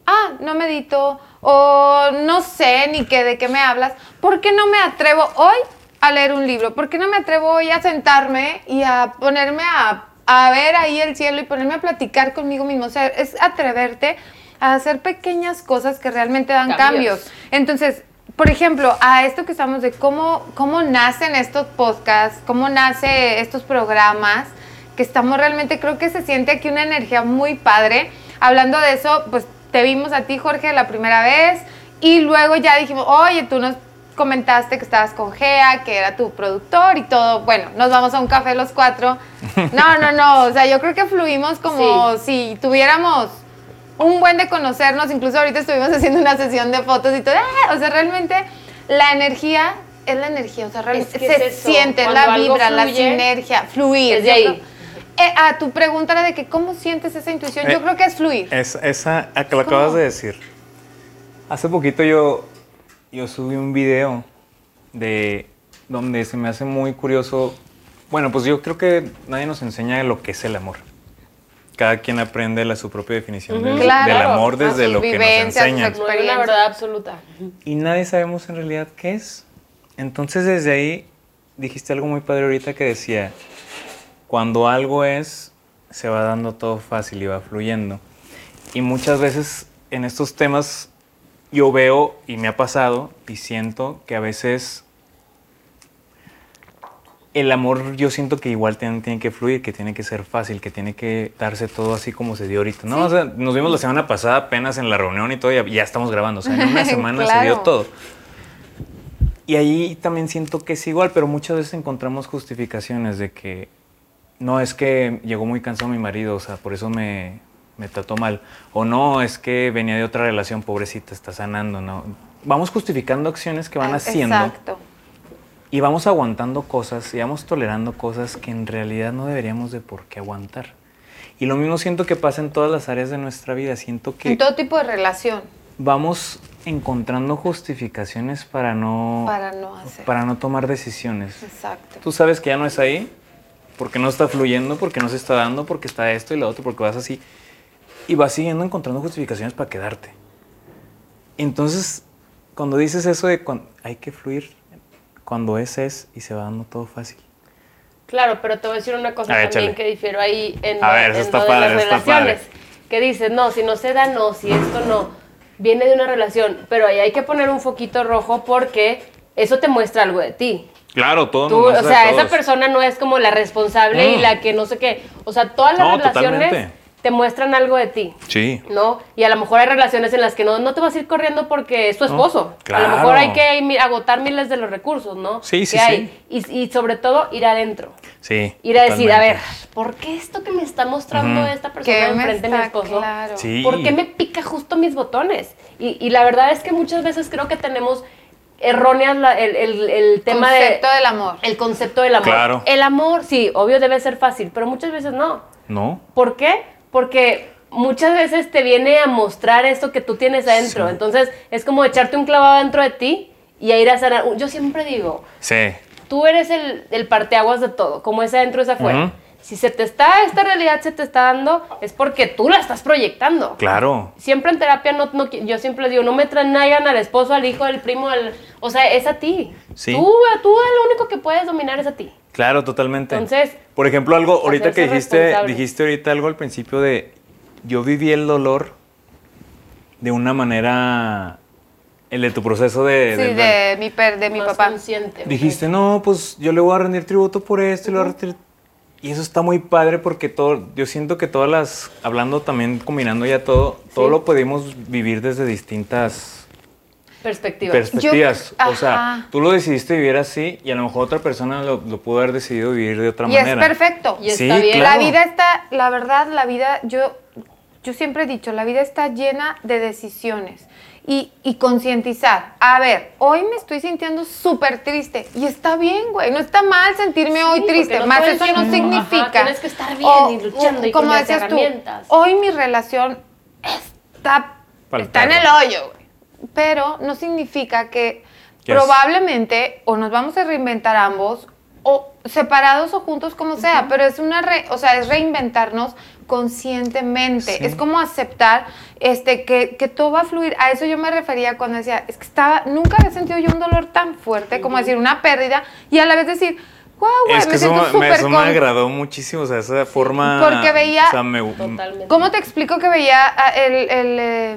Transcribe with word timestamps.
ah, 0.06 0.32
no 0.40 0.54
medito 0.54 1.20
o 1.40 2.10
no 2.12 2.42
sé 2.42 2.88
ni 2.92 3.04
qué, 3.06 3.24
de 3.24 3.38
qué 3.38 3.48
me 3.48 3.60
hablas. 3.60 3.92
¿Por 4.20 4.40
qué 4.40 4.52
no 4.52 4.66
me 4.66 4.78
atrevo 4.78 5.24
hoy 5.36 5.56
a 6.00 6.12
leer 6.12 6.32
un 6.32 6.46
libro? 6.46 6.74
¿Por 6.74 6.88
qué 6.88 6.98
no 6.98 7.08
me 7.08 7.16
atrevo 7.16 7.48
hoy 7.48 7.70
a 7.70 7.82
sentarme 7.82 8.62
y 8.66 8.82
a 8.82 9.14
ponerme 9.18 9.62
a 9.62 10.06
a 10.26 10.50
ver 10.50 10.74
ahí 10.74 11.00
el 11.00 11.16
cielo 11.16 11.40
y 11.40 11.44
ponerme 11.44 11.74
a 11.74 11.80
platicar 11.80 12.34
conmigo 12.34 12.64
mismo. 12.64 12.86
O 12.86 12.90
sea, 12.90 13.06
es 13.06 13.40
atreverte 13.40 14.16
a 14.60 14.74
hacer 14.74 15.00
pequeñas 15.00 15.62
cosas 15.62 15.98
que 15.98 16.10
realmente 16.10 16.52
dan 16.52 16.72
cambios. 16.74 17.20
Cambios. 17.20 17.32
Entonces, 17.52 18.02
por 18.34 18.50
ejemplo, 18.50 18.96
a 19.00 19.24
esto 19.24 19.46
que 19.46 19.52
estamos 19.52 19.82
de 19.82 19.92
cómo, 19.92 20.44
cómo 20.54 20.82
nacen 20.82 21.36
estos 21.36 21.66
podcasts, 21.68 22.40
cómo 22.46 22.68
nace 22.68 23.40
estos 23.40 23.62
programas, 23.62 24.48
que 24.96 25.02
estamos 25.02 25.38
realmente, 25.38 25.78
creo 25.78 25.98
que 25.98 26.10
se 26.10 26.22
siente 26.22 26.52
aquí 26.52 26.68
una 26.68 26.82
energía 26.82 27.22
muy 27.22 27.54
padre. 27.54 28.10
Hablando 28.40 28.78
de 28.80 28.94
eso, 28.94 29.24
pues 29.30 29.46
te 29.76 29.82
vimos 29.82 30.10
a 30.12 30.22
ti, 30.22 30.38
Jorge, 30.38 30.72
la 30.72 30.88
primera 30.88 31.22
vez, 31.22 31.60
y 32.00 32.20
luego 32.20 32.56
ya 32.56 32.78
dijimos, 32.78 33.04
oye, 33.06 33.42
tú 33.42 33.58
nos 33.58 33.74
comentaste 34.14 34.78
que 34.78 34.84
estabas 34.84 35.10
con 35.10 35.32
Gea, 35.32 35.82
que 35.84 35.98
era 35.98 36.16
tu 36.16 36.30
productor 36.30 36.96
y 36.96 37.02
todo. 37.02 37.40
Bueno, 37.40 37.68
nos 37.76 37.90
vamos 37.90 38.14
a 38.14 38.20
un 38.20 38.26
café 38.26 38.54
los 38.54 38.70
cuatro. 38.70 39.18
No, 39.74 39.98
no, 39.98 40.12
no, 40.12 40.44
o 40.44 40.52
sea, 40.54 40.64
yo 40.64 40.80
creo 40.80 40.94
que 40.94 41.04
fluimos 41.04 41.58
como 41.58 42.16
si 42.16 42.56
tuviéramos 42.62 43.28
un 43.98 44.18
buen 44.18 44.38
de 44.38 44.48
conocernos, 44.48 45.10
incluso 45.10 45.38
ahorita 45.40 45.58
estuvimos 45.58 45.90
haciendo 45.94 46.20
una 46.20 46.38
sesión 46.38 46.72
de 46.72 46.78
fotos 46.78 47.14
y 47.14 47.20
todo, 47.20 47.34
¡ah! 47.34 47.74
o 47.74 47.78
sea, 47.78 47.90
realmente 47.90 48.34
la 48.88 49.12
energía 49.12 49.74
es 50.06 50.16
la 50.16 50.28
energía, 50.28 50.68
o 50.68 50.70
sea, 50.70 50.80
realmente 50.80 51.18
Es 51.18 51.20
que 51.20 51.36
se 51.38 51.46
es 51.48 51.54
siente 51.54 52.02
cuando 52.04 52.26
la 52.26 52.38
vibra, 52.38 52.70
la 52.70 52.86
sinergia, 52.86 53.64
fluir. 53.64 54.16
es 54.16 54.22
de 54.22 54.28
Yo 54.28 54.34
ahí. 54.52 54.62
Eh, 55.18 55.32
a 55.36 55.58
tu 55.58 55.70
pregunta 55.70 56.12
era 56.12 56.22
de 56.22 56.34
que 56.34 56.46
cómo 56.46 56.74
sientes 56.74 57.14
esa 57.14 57.30
intuición, 57.30 57.66
yo 57.66 57.78
Eh, 57.78 57.82
creo 57.82 57.96
que 57.96 58.04
es 58.04 58.14
fluir. 58.16 58.48
Es, 58.52 58.76
esa, 58.82 59.30
a 59.34 59.44
que 59.44 59.56
lo 59.56 59.62
acabas 59.62 59.94
de 59.94 60.02
decir. 60.02 60.36
Hace 61.48 61.68
poquito 61.68 62.02
yo, 62.02 62.44
yo 63.12 63.28
subí 63.28 63.54
un 63.56 63.72
video 63.72 64.24
de 64.92 65.46
donde 65.88 66.24
se 66.24 66.36
me 66.36 66.48
hace 66.48 66.64
muy 66.64 66.92
curioso. 66.92 67.54
Bueno, 68.10 68.30
pues 68.32 68.44
yo 68.44 68.62
creo 68.62 68.78
que 68.78 69.10
nadie 69.28 69.46
nos 69.46 69.62
enseña 69.62 70.02
lo 70.02 70.22
que 70.22 70.32
es 70.32 70.44
el 70.44 70.56
amor. 70.56 70.76
Cada 71.76 71.98
quien 71.98 72.18
aprende 72.18 72.64
la, 72.64 72.74
su 72.74 72.88
propia 72.90 73.16
definición 73.16 73.62
del, 73.62 73.78
Claro, 73.78 74.12
del 74.12 74.22
amor 74.22 74.56
desde 74.56 74.88
lo 74.88 75.00
que 75.02 75.18
nos 75.18 75.26
enseñan. 75.26 75.92
Es 75.92 75.98
experiencia. 75.98 76.38
verdad 76.38 76.64
absoluta. 76.66 77.20
Y 77.64 77.74
nadie 77.74 78.04
sabemos 78.06 78.48
en 78.48 78.56
realidad 78.56 78.88
qué 78.96 79.12
es. 79.14 79.44
Entonces 79.98 80.44
desde 80.44 80.72
ahí 80.72 81.06
dijiste 81.56 81.92
algo 81.92 82.06
muy 82.06 82.20
padre 82.20 82.44
ahorita 82.44 82.74
que 82.74 82.84
decía, 82.84 83.30
cuando 84.28 84.68
algo 84.68 85.04
es, 85.04 85.52
se 85.90 86.08
va 86.08 86.22
dando 86.22 86.54
todo 86.54 86.78
fácil 86.78 87.22
y 87.22 87.26
va 87.26 87.40
fluyendo. 87.40 88.00
Y 88.74 88.80
muchas 88.82 89.20
veces 89.20 89.68
en 89.90 90.04
estos 90.04 90.34
temas 90.34 90.90
yo 91.52 91.70
veo 91.72 92.16
y 92.26 92.36
me 92.36 92.48
ha 92.48 92.56
pasado 92.56 93.10
y 93.28 93.36
siento 93.36 94.00
que 94.06 94.16
a 94.16 94.20
veces 94.20 94.84
el 97.34 97.52
amor 97.52 97.96
yo 97.96 98.10
siento 98.10 98.38
que 98.38 98.48
igual 98.48 98.78
tiene, 98.78 99.00
tiene 99.02 99.18
que 99.20 99.30
fluir, 99.30 99.60
que 99.60 99.72
tiene 99.72 99.92
que 99.92 100.02
ser 100.02 100.24
fácil, 100.24 100.60
que 100.60 100.70
tiene 100.70 100.94
que 100.94 101.32
darse 101.38 101.68
todo 101.68 101.94
así 101.94 102.10
como 102.10 102.34
se 102.34 102.48
dio 102.48 102.60
ahorita. 102.60 102.86
No, 102.88 103.04
o 103.04 103.10
sea, 103.10 103.24
nos 103.24 103.54
vimos 103.54 103.70
la 103.70 103.78
semana 103.78 104.06
pasada 104.06 104.36
apenas 104.36 104.78
en 104.78 104.88
la 104.88 104.96
reunión 104.96 105.30
y 105.32 105.36
todo, 105.36 105.52
y 105.52 105.70
ya 105.70 105.82
estamos 105.82 106.10
grabando. 106.10 106.40
O 106.40 106.42
sea, 106.42 106.54
en 106.54 106.68
una 106.68 106.84
semana 106.86 107.18
se 107.26 107.32
dio 107.32 107.40
Claro. 107.42 107.60
todo. 107.60 107.86
Y 109.46 109.56
ahí 109.56 109.96
también 110.00 110.28
siento 110.28 110.58
que 110.60 110.72
es 110.72 110.86
igual, 110.86 111.10
pero 111.12 111.26
muchas 111.26 111.58
veces 111.58 111.74
encontramos 111.74 112.26
justificaciones 112.26 113.18
de 113.18 113.30
que 113.30 113.68
no 114.38 114.60
es 114.60 114.74
que 114.74 115.20
llegó 115.24 115.46
muy 115.46 115.60
cansado 115.60 115.90
mi 115.90 115.98
marido, 115.98 116.34
o 116.36 116.40
sea, 116.40 116.56
por 116.56 116.72
eso 116.74 116.88
me, 116.90 117.40
me 117.78 117.88
trató 117.88 118.16
mal. 118.16 118.40
O 118.72 118.84
no, 118.84 119.22
es 119.22 119.38
que 119.38 119.70
venía 119.72 119.96
de 119.96 120.04
otra 120.04 120.24
relación, 120.24 120.62
pobrecita, 120.62 121.14
está 121.14 121.32
sanando, 121.32 121.80
¿no? 121.80 122.04
Vamos 122.44 122.70
justificando 122.70 123.28
acciones 123.28 123.68
que 123.68 123.78
van 123.78 123.92
Ah, 123.92 123.96
haciendo 123.96 124.36
Exacto. 124.36 124.78
y 125.70 125.80
vamos 125.80 126.06
aguantando 126.06 126.62
cosas 126.62 127.12
y 127.14 127.18
vamos 127.18 127.44
tolerando 127.46 127.92
cosas 127.92 128.36
que 128.36 128.50
en 128.50 128.66
realidad 128.66 129.12
no 129.12 129.26
deberíamos 129.26 129.72
de 129.72 129.80
por 129.80 130.04
qué 130.04 130.20
aguantar. 130.20 130.74
Y 131.38 131.46
lo 131.46 131.56
mismo 131.56 131.76
siento 131.76 132.06
que 132.06 132.16
pasa 132.16 132.40
en 132.40 132.50
todas 132.50 132.70
las 132.70 132.88
áreas 132.88 133.10
de 133.10 133.18
nuestra 133.18 133.52
vida. 133.54 133.76
Siento 133.76 134.16
que 134.16 134.32
En 134.32 134.38
todo 134.38 134.54
tipo 134.54 134.76
de 134.78 134.84
relación, 134.84 135.42
vamos 135.76 136.38
encontrando 136.64 137.36
justificaciones 137.36 138.44
para 138.44 138.74
no, 138.74 139.24
para 139.26 139.52
no 139.52 139.76
hacer. 139.76 140.04
para 140.04 140.24
no 140.24 140.36
tomar 140.36 140.66
decisiones. 140.66 141.42
Exacto. 141.42 141.96
Tú 142.02 142.12
sabes 142.12 142.40
que 142.40 142.50
ya 142.50 142.56
no 142.56 142.64
es 142.66 142.78
ahí, 142.78 143.10
porque 143.78 143.98
no 143.98 144.08
está 144.08 144.28
fluyendo, 144.28 144.76
porque 144.76 145.00
no 145.00 145.08
se 145.08 145.16
está 145.16 145.34
dando, 145.34 145.66
porque 145.66 145.86
está 145.88 146.12
esto 146.12 146.34
y 146.34 146.38
lo 146.38 146.48
otro, 146.48 146.62
porque 146.64 146.82
vas 146.82 146.96
así. 146.96 147.20
Y 148.08 148.14
vas 148.14 148.32
siguiendo 148.32 148.64
encontrando 148.64 149.00
justificaciones 149.00 149.52
para 149.54 149.68
quedarte. 149.68 150.10
Entonces, 151.38 152.04
cuando 152.54 152.76
dices 152.76 153.06
eso 153.06 153.26
de 153.26 153.42
cuan- 153.44 153.68
hay 153.82 153.96
que 153.96 154.12
fluir, 154.12 154.54
cuando 155.24 155.58
es 155.58 155.76
es 155.78 156.08
y 156.14 156.20
se 156.20 156.34
va 156.34 156.44
dando 156.44 156.64
todo 156.64 156.86
fácil. 156.86 157.18
Claro, 158.06 158.38
pero 158.40 158.60
te 158.60 158.68
voy 158.68 158.76
a 158.76 158.78
decir 158.78 158.94
una 158.94 159.14
cosa 159.14 159.34
ver, 159.34 159.50
también 159.50 159.72
échale. 159.72 159.74
que 159.84 159.90
difiero 159.90 160.20
ahí 160.20 160.58
en, 160.62 160.82
A 160.82 160.88
lo- 160.88 160.94
ver, 160.94 161.10
eso 161.10 161.20
en 161.20 161.26
está 161.26 161.38
lo 161.38 161.44
de 161.44 161.48
las 161.60 161.70
está 161.72 161.84
relaciones. 161.84 162.38
padre. 162.40 162.50
Que 162.88 163.00
dices, 163.00 163.32
no, 163.32 163.50
si 163.50 163.64
no 163.64 163.76
se 163.76 163.92
da, 163.92 164.06
no, 164.06 164.32
si 164.32 164.50
esto 164.50 164.80
no. 164.86 165.10
Viene 165.58 165.86
de 165.86 165.94
una 165.94 166.06
relación, 166.06 166.58
pero 166.68 166.86
ahí 166.86 167.00
hay 167.00 167.12
que 167.12 167.22
poner 167.22 167.50
un 167.50 167.60
foquito 167.60 168.04
rojo 168.04 168.44
porque 168.44 169.02
eso 169.34 169.58
te 169.58 169.66
muestra 169.68 170.02
algo 170.04 170.20
de 170.20 170.30
ti. 170.32 170.70
Claro, 170.96 171.28
todo 171.28 171.48
Tú, 171.48 171.66
o 171.66 171.82
sea, 171.82 172.10
esa 172.10 172.26
persona 172.28 172.68
no 172.68 172.80
es 172.80 172.98
como 172.98 173.18
la 173.18 173.30
responsable 173.30 174.12
y 174.14 174.16
Mm. 174.16 174.20
la 174.22 174.40
que 174.40 174.54
no 174.54 174.64
sé 174.64 174.78
qué. 174.78 175.02
O 175.24 175.32
sea, 175.34 175.50
todas 175.50 175.76
las 175.78 175.86
No, 175.86 175.96
relaciones 175.98 176.40
totalmente. 176.50 176.74
te 177.02 177.10
muestran 177.10 177.54
algo 177.54 177.76
de 177.76 177.86
ti. 177.86 178.14
Sí. 178.28 178.62
¿no? 178.70 179.00
Y 179.14 179.22
a 179.24 179.28
lo 179.28 179.36
mejor 179.36 179.60
hay 179.60 179.66
relaciones 179.66 180.12
en 180.14 180.22
las 180.22 180.34
que 180.34 180.44
no, 180.44 180.58
no 180.58 180.72
te 180.72 180.80
vas 180.80 180.94
a 180.96 180.98
ir 180.98 181.06
corriendo 181.06 181.48
porque 181.48 181.90
es 181.90 181.98
tu 181.98 182.04
No, 182.06 182.10
esposo. 182.12 182.54
A 182.58 182.64
claro. 182.64 182.88
lo 182.88 182.96
mejor 182.96 183.14
hay 183.16 183.32
que 183.34 183.78
agotar 183.78 184.22
miles 184.22 184.48
de 184.48 184.56
los 184.56 184.70
recursos, 184.70 185.16
¿no? 185.18 185.42
Sí, 185.42 185.66
sí, 185.66 185.76
hay. 185.76 186.10
sí. 186.30 186.42
Y, 186.50 186.62
y 186.62 186.70
sobre 186.70 186.96
todo 186.96 187.28
ir 187.30 187.44
adentro. 187.44 187.92
Sí. 188.22 188.54
Ir 188.62 188.78
a 188.78 188.84
decir, 188.84 189.12
a 189.12 189.20
ver. 189.20 189.36
¿por 189.74 189.94
qué 189.96 190.16
esto 190.16 190.42
que 190.42 190.50
me 190.50 190.62
está 190.62 190.86
mostrando 190.86 191.46
esta 191.46 191.74
persona 191.74 192.08
enfrente 192.08 192.48
de 192.48 192.56
mi 192.56 192.62
esposo? 192.62 192.98
claro. 192.98 193.36
Sí. 193.36 193.60
¿Por 193.62 193.82
qué 193.82 193.92
me 193.92 194.06
pica 194.06 194.42
justo 194.42 194.76
mis 194.76 194.94
botones? 194.94 195.54
Y, 195.78 195.98
y 196.00 196.08
la 196.08 196.24
verdad 196.24 196.50
es 196.52 196.60
que 196.60 196.72
muchas 196.72 197.04
veces 197.04 197.28
creo 197.30 197.46
que 197.48 197.56
tenemos 197.58 198.02
erróneas 198.60 199.16
la- 199.16 199.38
el, 199.38 199.54
el- 199.56 199.90
el 199.90 200.22
tema 200.22 200.48
Concepto 200.48 200.88
de... 200.88 200.94
del 200.96 201.06
amor. 201.06 201.36
El 201.42 201.56
concepto 201.56 202.02
del 202.02 202.14
amor. 202.14 202.28
Claro. 202.28 202.62
El 202.66 202.82
amor, 202.82 203.24
sí, 203.24 203.50
obvio 203.54 203.80
debe 203.80 203.98
ser 204.00 204.16
fácil, 204.16 204.50
pero 204.52 204.66
muchas 204.66 204.92
veces 204.92 205.12
no. 205.12 205.42
No. 205.68 206.00
¿Por 206.14 206.36
qué? 206.36 206.62
Porque 206.90 207.50
muchas 207.70 208.14
veces 208.14 208.50
te 208.50 208.62
viene 208.62 208.98
a 208.98 209.06
mostrar 209.06 209.66
esto 209.66 209.92
que 209.92 210.00
tú 210.00 210.16
tienes 210.16 210.46
adentro. 210.48 210.86
Sí. 210.86 210.90
Entonces, 210.92 211.30
es 211.50 211.64
como 211.64 211.84
echarte 211.84 212.16
un 212.16 212.24
clavado 212.24 212.58
dentro 212.58 212.82
de 212.82 212.90
ti 212.90 213.32
y 213.60 213.72
a 213.72 213.78
ir 213.78 213.90
a 213.90 213.98
sanar. 213.98 214.24
Yo 214.36 214.48
siempre 214.48 214.84
digo, 214.84 215.24
Sí. 215.40 215.72
tú 216.08 216.26
eres 216.26 216.50
el, 216.50 216.86
el 216.90 217.08
parteaguas 217.08 217.60
de 217.60 217.68
todo, 217.68 218.02
como 218.02 218.22
es 218.22 218.32
adentro 218.32 218.62
es 218.62 218.68
afuera. 218.68 219.12
Si 219.46 219.56
se 219.56 219.70
te 219.70 219.84
está, 219.84 220.24
esta 220.24 220.42
realidad 220.42 220.80
se 220.80 220.90
te 220.90 221.04
está 221.04 221.32
dando, 221.32 221.64
es 221.80 221.92
porque 221.92 222.26
tú 222.26 222.48
la 222.48 222.58
estás 222.58 222.82
proyectando. 222.82 223.54
Claro. 223.58 224.12
Siempre 224.16 224.50
en 224.50 224.58
terapia, 224.58 224.90
no, 224.90 225.08
no 225.12 225.30
yo 225.30 225.58
siempre 225.58 225.88
digo, 225.88 226.02
no 226.02 226.12
me 226.12 226.26
traigan 226.26 226.88
al 226.88 226.96
esposo, 226.96 227.32
al 227.32 227.44
hijo, 227.44 227.62
al 227.62 227.80
primo, 227.80 228.08
al, 228.08 228.34
o 228.58 228.70
sea, 228.70 228.92
es 228.92 229.06
a 229.06 229.20
ti. 229.20 229.54
Sí. 229.76 229.92
Tú, 229.92 230.12
tú 230.42 230.48
lo 230.48 230.90
único 230.90 231.06
que 231.06 231.18
puedes 231.18 231.46
dominar 231.46 231.78
es 231.78 231.86
a 231.86 231.92
ti. 231.92 232.10
Claro, 232.32 232.64
totalmente. 232.64 233.14
Entonces, 233.14 233.56
por 233.76 233.86
ejemplo, 233.86 234.16
algo, 234.16 234.32
ahorita 234.42 234.72
que 234.72 234.88
dijiste, 234.88 235.36
dijiste 235.46 235.84
ahorita 235.84 236.10
algo 236.10 236.26
al 236.26 236.34
principio 236.34 236.80
de, 236.80 237.14
yo 237.62 237.84
viví 237.84 238.10
el 238.10 238.26
dolor 238.26 238.72
de 240.00 240.10
una 240.10 240.34
manera, 240.34 241.38
el 242.10 242.20
de 242.20 242.32
tu 242.32 242.42
proceso 242.42 242.84
de... 242.84 243.14
Sí, 243.16 243.34
de 243.34 243.76
mi, 243.78 243.90
per, 243.90 244.18
de 244.18 244.28
mi 244.28 244.40
papá. 244.40 244.70
consciente. 244.70 245.22
Dijiste, 245.24 245.68
no, 245.68 246.02
pues 246.04 246.36
yo 246.40 246.50
le 246.50 246.60
voy 246.60 246.74
a 246.74 246.78
rendir 246.78 247.04
tributo 247.04 247.38
por 247.38 247.60
esto 247.60 247.90
y 247.90 247.94
le 247.94 248.00
voy 248.00 248.08
a 248.08 248.12
rendir... 248.12 248.45
Y 249.02 249.10
eso 249.10 249.20
está 249.22 249.42
muy 249.42 249.58
padre 249.58 249.98
porque 249.98 250.28
todo, 250.28 250.68
yo 250.74 250.86
siento 250.86 251.18
que 251.18 251.26
todas 251.26 251.48
las, 251.50 251.90
hablando 252.02 252.40
también, 252.42 252.78
combinando 252.78 253.26
ya 253.26 253.44
todo, 253.44 253.80
todo 253.94 254.08
lo 254.08 254.24
podemos 254.24 254.74
vivir 254.88 255.20
desde 255.20 255.44
distintas 255.44 256.46
Perspectiva. 257.22 257.72
perspectivas. 257.72 258.54
Yo- 258.58 258.70
o 258.70 258.74
sea, 258.74 259.26
tú 259.30 259.40
lo 259.40 259.50
decidiste 259.52 259.96
vivir 259.96 260.16
así 260.16 260.58
y 260.64 260.70
a 260.70 260.74
lo 260.76 260.84
mejor 260.84 261.04
otra 261.04 261.18
persona 261.18 261.62
lo, 261.62 261.82
lo 261.86 262.00
pudo 262.00 262.18
haber 262.18 262.32
decidido 262.32 262.70
vivir 262.72 263.00
de 263.00 263.08
otra 263.08 263.28
Y 263.28 263.32
manera. 263.32 263.60
es 263.62 263.68
perfecto. 263.68 264.18
Y 264.22 264.30
Sí, 264.30 264.44
está 264.48 264.58
bien. 264.60 264.78
claro. 264.78 265.00
La 265.00 265.06
vida 265.06 265.22
está, 265.24 265.66
la 265.70 265.90
verdad, 265.90 266.28
la 266.32 266.46
vida, 266.46 266.80
yo, 266.84 267.16
yo 267.84 267.92
siempre 267.92 268.24
he 268.24 268.26
dicho, 268.26 268.52
la 268.52 268.64
vida 268.64 268.80
está 268.80 269.08
llena 269.08 269.56
de 269.62 269.78
decisiones 269.78 270.66
y, 271.06 271.32
y 271.44 271.54
concientizar. 271.54 272.54
A 272.58 272.80
ver, 272.80 273.12
hoy 273.18 273.42
me 273.44 273.56
estoy 273.56 273.80
sintiendo 273.80 274.24
súper 274.24 274.82
triste 274.82 275.28
y 275.34 275.46
está 275.46 275.76
bien, 275.76 276.12
güey, 276.12 276.32
no 276.32 276.38
está 276.38 276.62
mal 276.62 276.96
sentirme 276.96 277.44
hoy 277.44 277.64
triste, 277.64 278.00
no 278.00 278.06
más 278.08 278.26
eso 278.26 278.44
no 278.52 278.68
significa. 278.70 279.22
ajá, 279.22 279.32
tienes 279.32 279.60
que 279.60 279.66
estar 279.68 279.96
bien 279.96 280.10
y 280.30 280.40
luchando 280.42 280.86
y 280.86 280.90
como 280.90 281.06
con 281.08 281.14
las 281.14 281.28
decías 281.28 281.48
tú, 281.48 281.56
herramientas. 281.58 282.06
hoy 282.08 282.34
mi 282.34 282.50
relación 282.50 283.18
está, 283.62 284.56
está 284.98 285.24
en 285.24 285.32
el 285.32 285.46
hoyo, 285.46 285.92
güey. 285.92 286.06
Pero 286.54 286.98
no 287.00 287.14
significa 287.14 287.88
que 287.90 288.24
es- 288.64 288.74
probablemente 288.74 289.82
o 289.84 289.96
nos 289.96 290.10
vamos 290.10 290.36
a 290.36 290.44
reinventar 290.44 290.96
ambos 290.96 291.46
o 291.84 292.08
separados 292.24 292.92
o 292.94 293.00
juntos 293.00 293.36
como 293.36 293.56
sea, 293.56 293.86
pero 293.88 294.04
es 294.04 294.18
una 294.18 294.42
re- 294.42 294.66
o 294.70 294.78
sea, 294.78 294.96
es 294.96 295.06
reinventarnos 295.08 295.94
conscientemente. 296.26 297.52
Sí. 297.58 297.64
Es 297.64 297.74
como 297.74 297.98
aceptar 297.98 298.66
este 299.00 299.44
que, 299.44 299.76
que 299.76 299.88
todo 299.88 300.10
va 300.10 300.20
a 300.20 300.24
fluir. 300.24 300.56
A 300.58 300.70
eso 300.70 300.84
yo 300.84 300.98
me 300.98 301.10
refería 301.10 301.56
cuando 301.56 301.78
decía, 301.78 302.04
es 302.08 302.16
que 302.16 302.24
estaba 302.24 302.62
nunca 302.66 302.96
había 302.98 303.10
sentido 303.10 303.38
yo 303.38 303.48
un 303.52 303.60
dolor 303.60 303.86
tan 303.86 304.14
fuerte 304.14 304.60
como 304.60 304.78
decir 304.78 304.96
una 304.96 305.22
pérdida 305.22 305.64
y 305.90 305.98
a 305.98 306.06
la 306.06 306.16
vez 306.16 306.26
decir, 306.26 306.56
wow, 306.98 307.08
güey, 307.26 307.38
Es 307.38 307.44
que 307.44 307.50
me 307.50 307.56
eso, 307.56 307.68
siento 307.68 307.90
súper 307.90 308.12
eso 308.12 308.28
me 308.28 308.36
con- 308.36 308.46
agradó 308.46 308.88
muchísimo, 308.88 309.42
o 309.42 309.46
sea, 309.46 309.58
esa 309.58 309.84
forma... 309.86 310.40
Porque 310.42 310.72
veía- 310.72 311.08
o 311.08 311.10
sea, 311.10 311.22
me- 311.22 311.42
Totalmente. 311.42 312.06
¿Cómo 312.08 312.30
te 312.30 312.38
explico 312.38 312.78
que 312.78 312.88
veía 312.88 313.28
el, 313.54 313.74
el, 313.90 314.18
eh, 314.20 314.56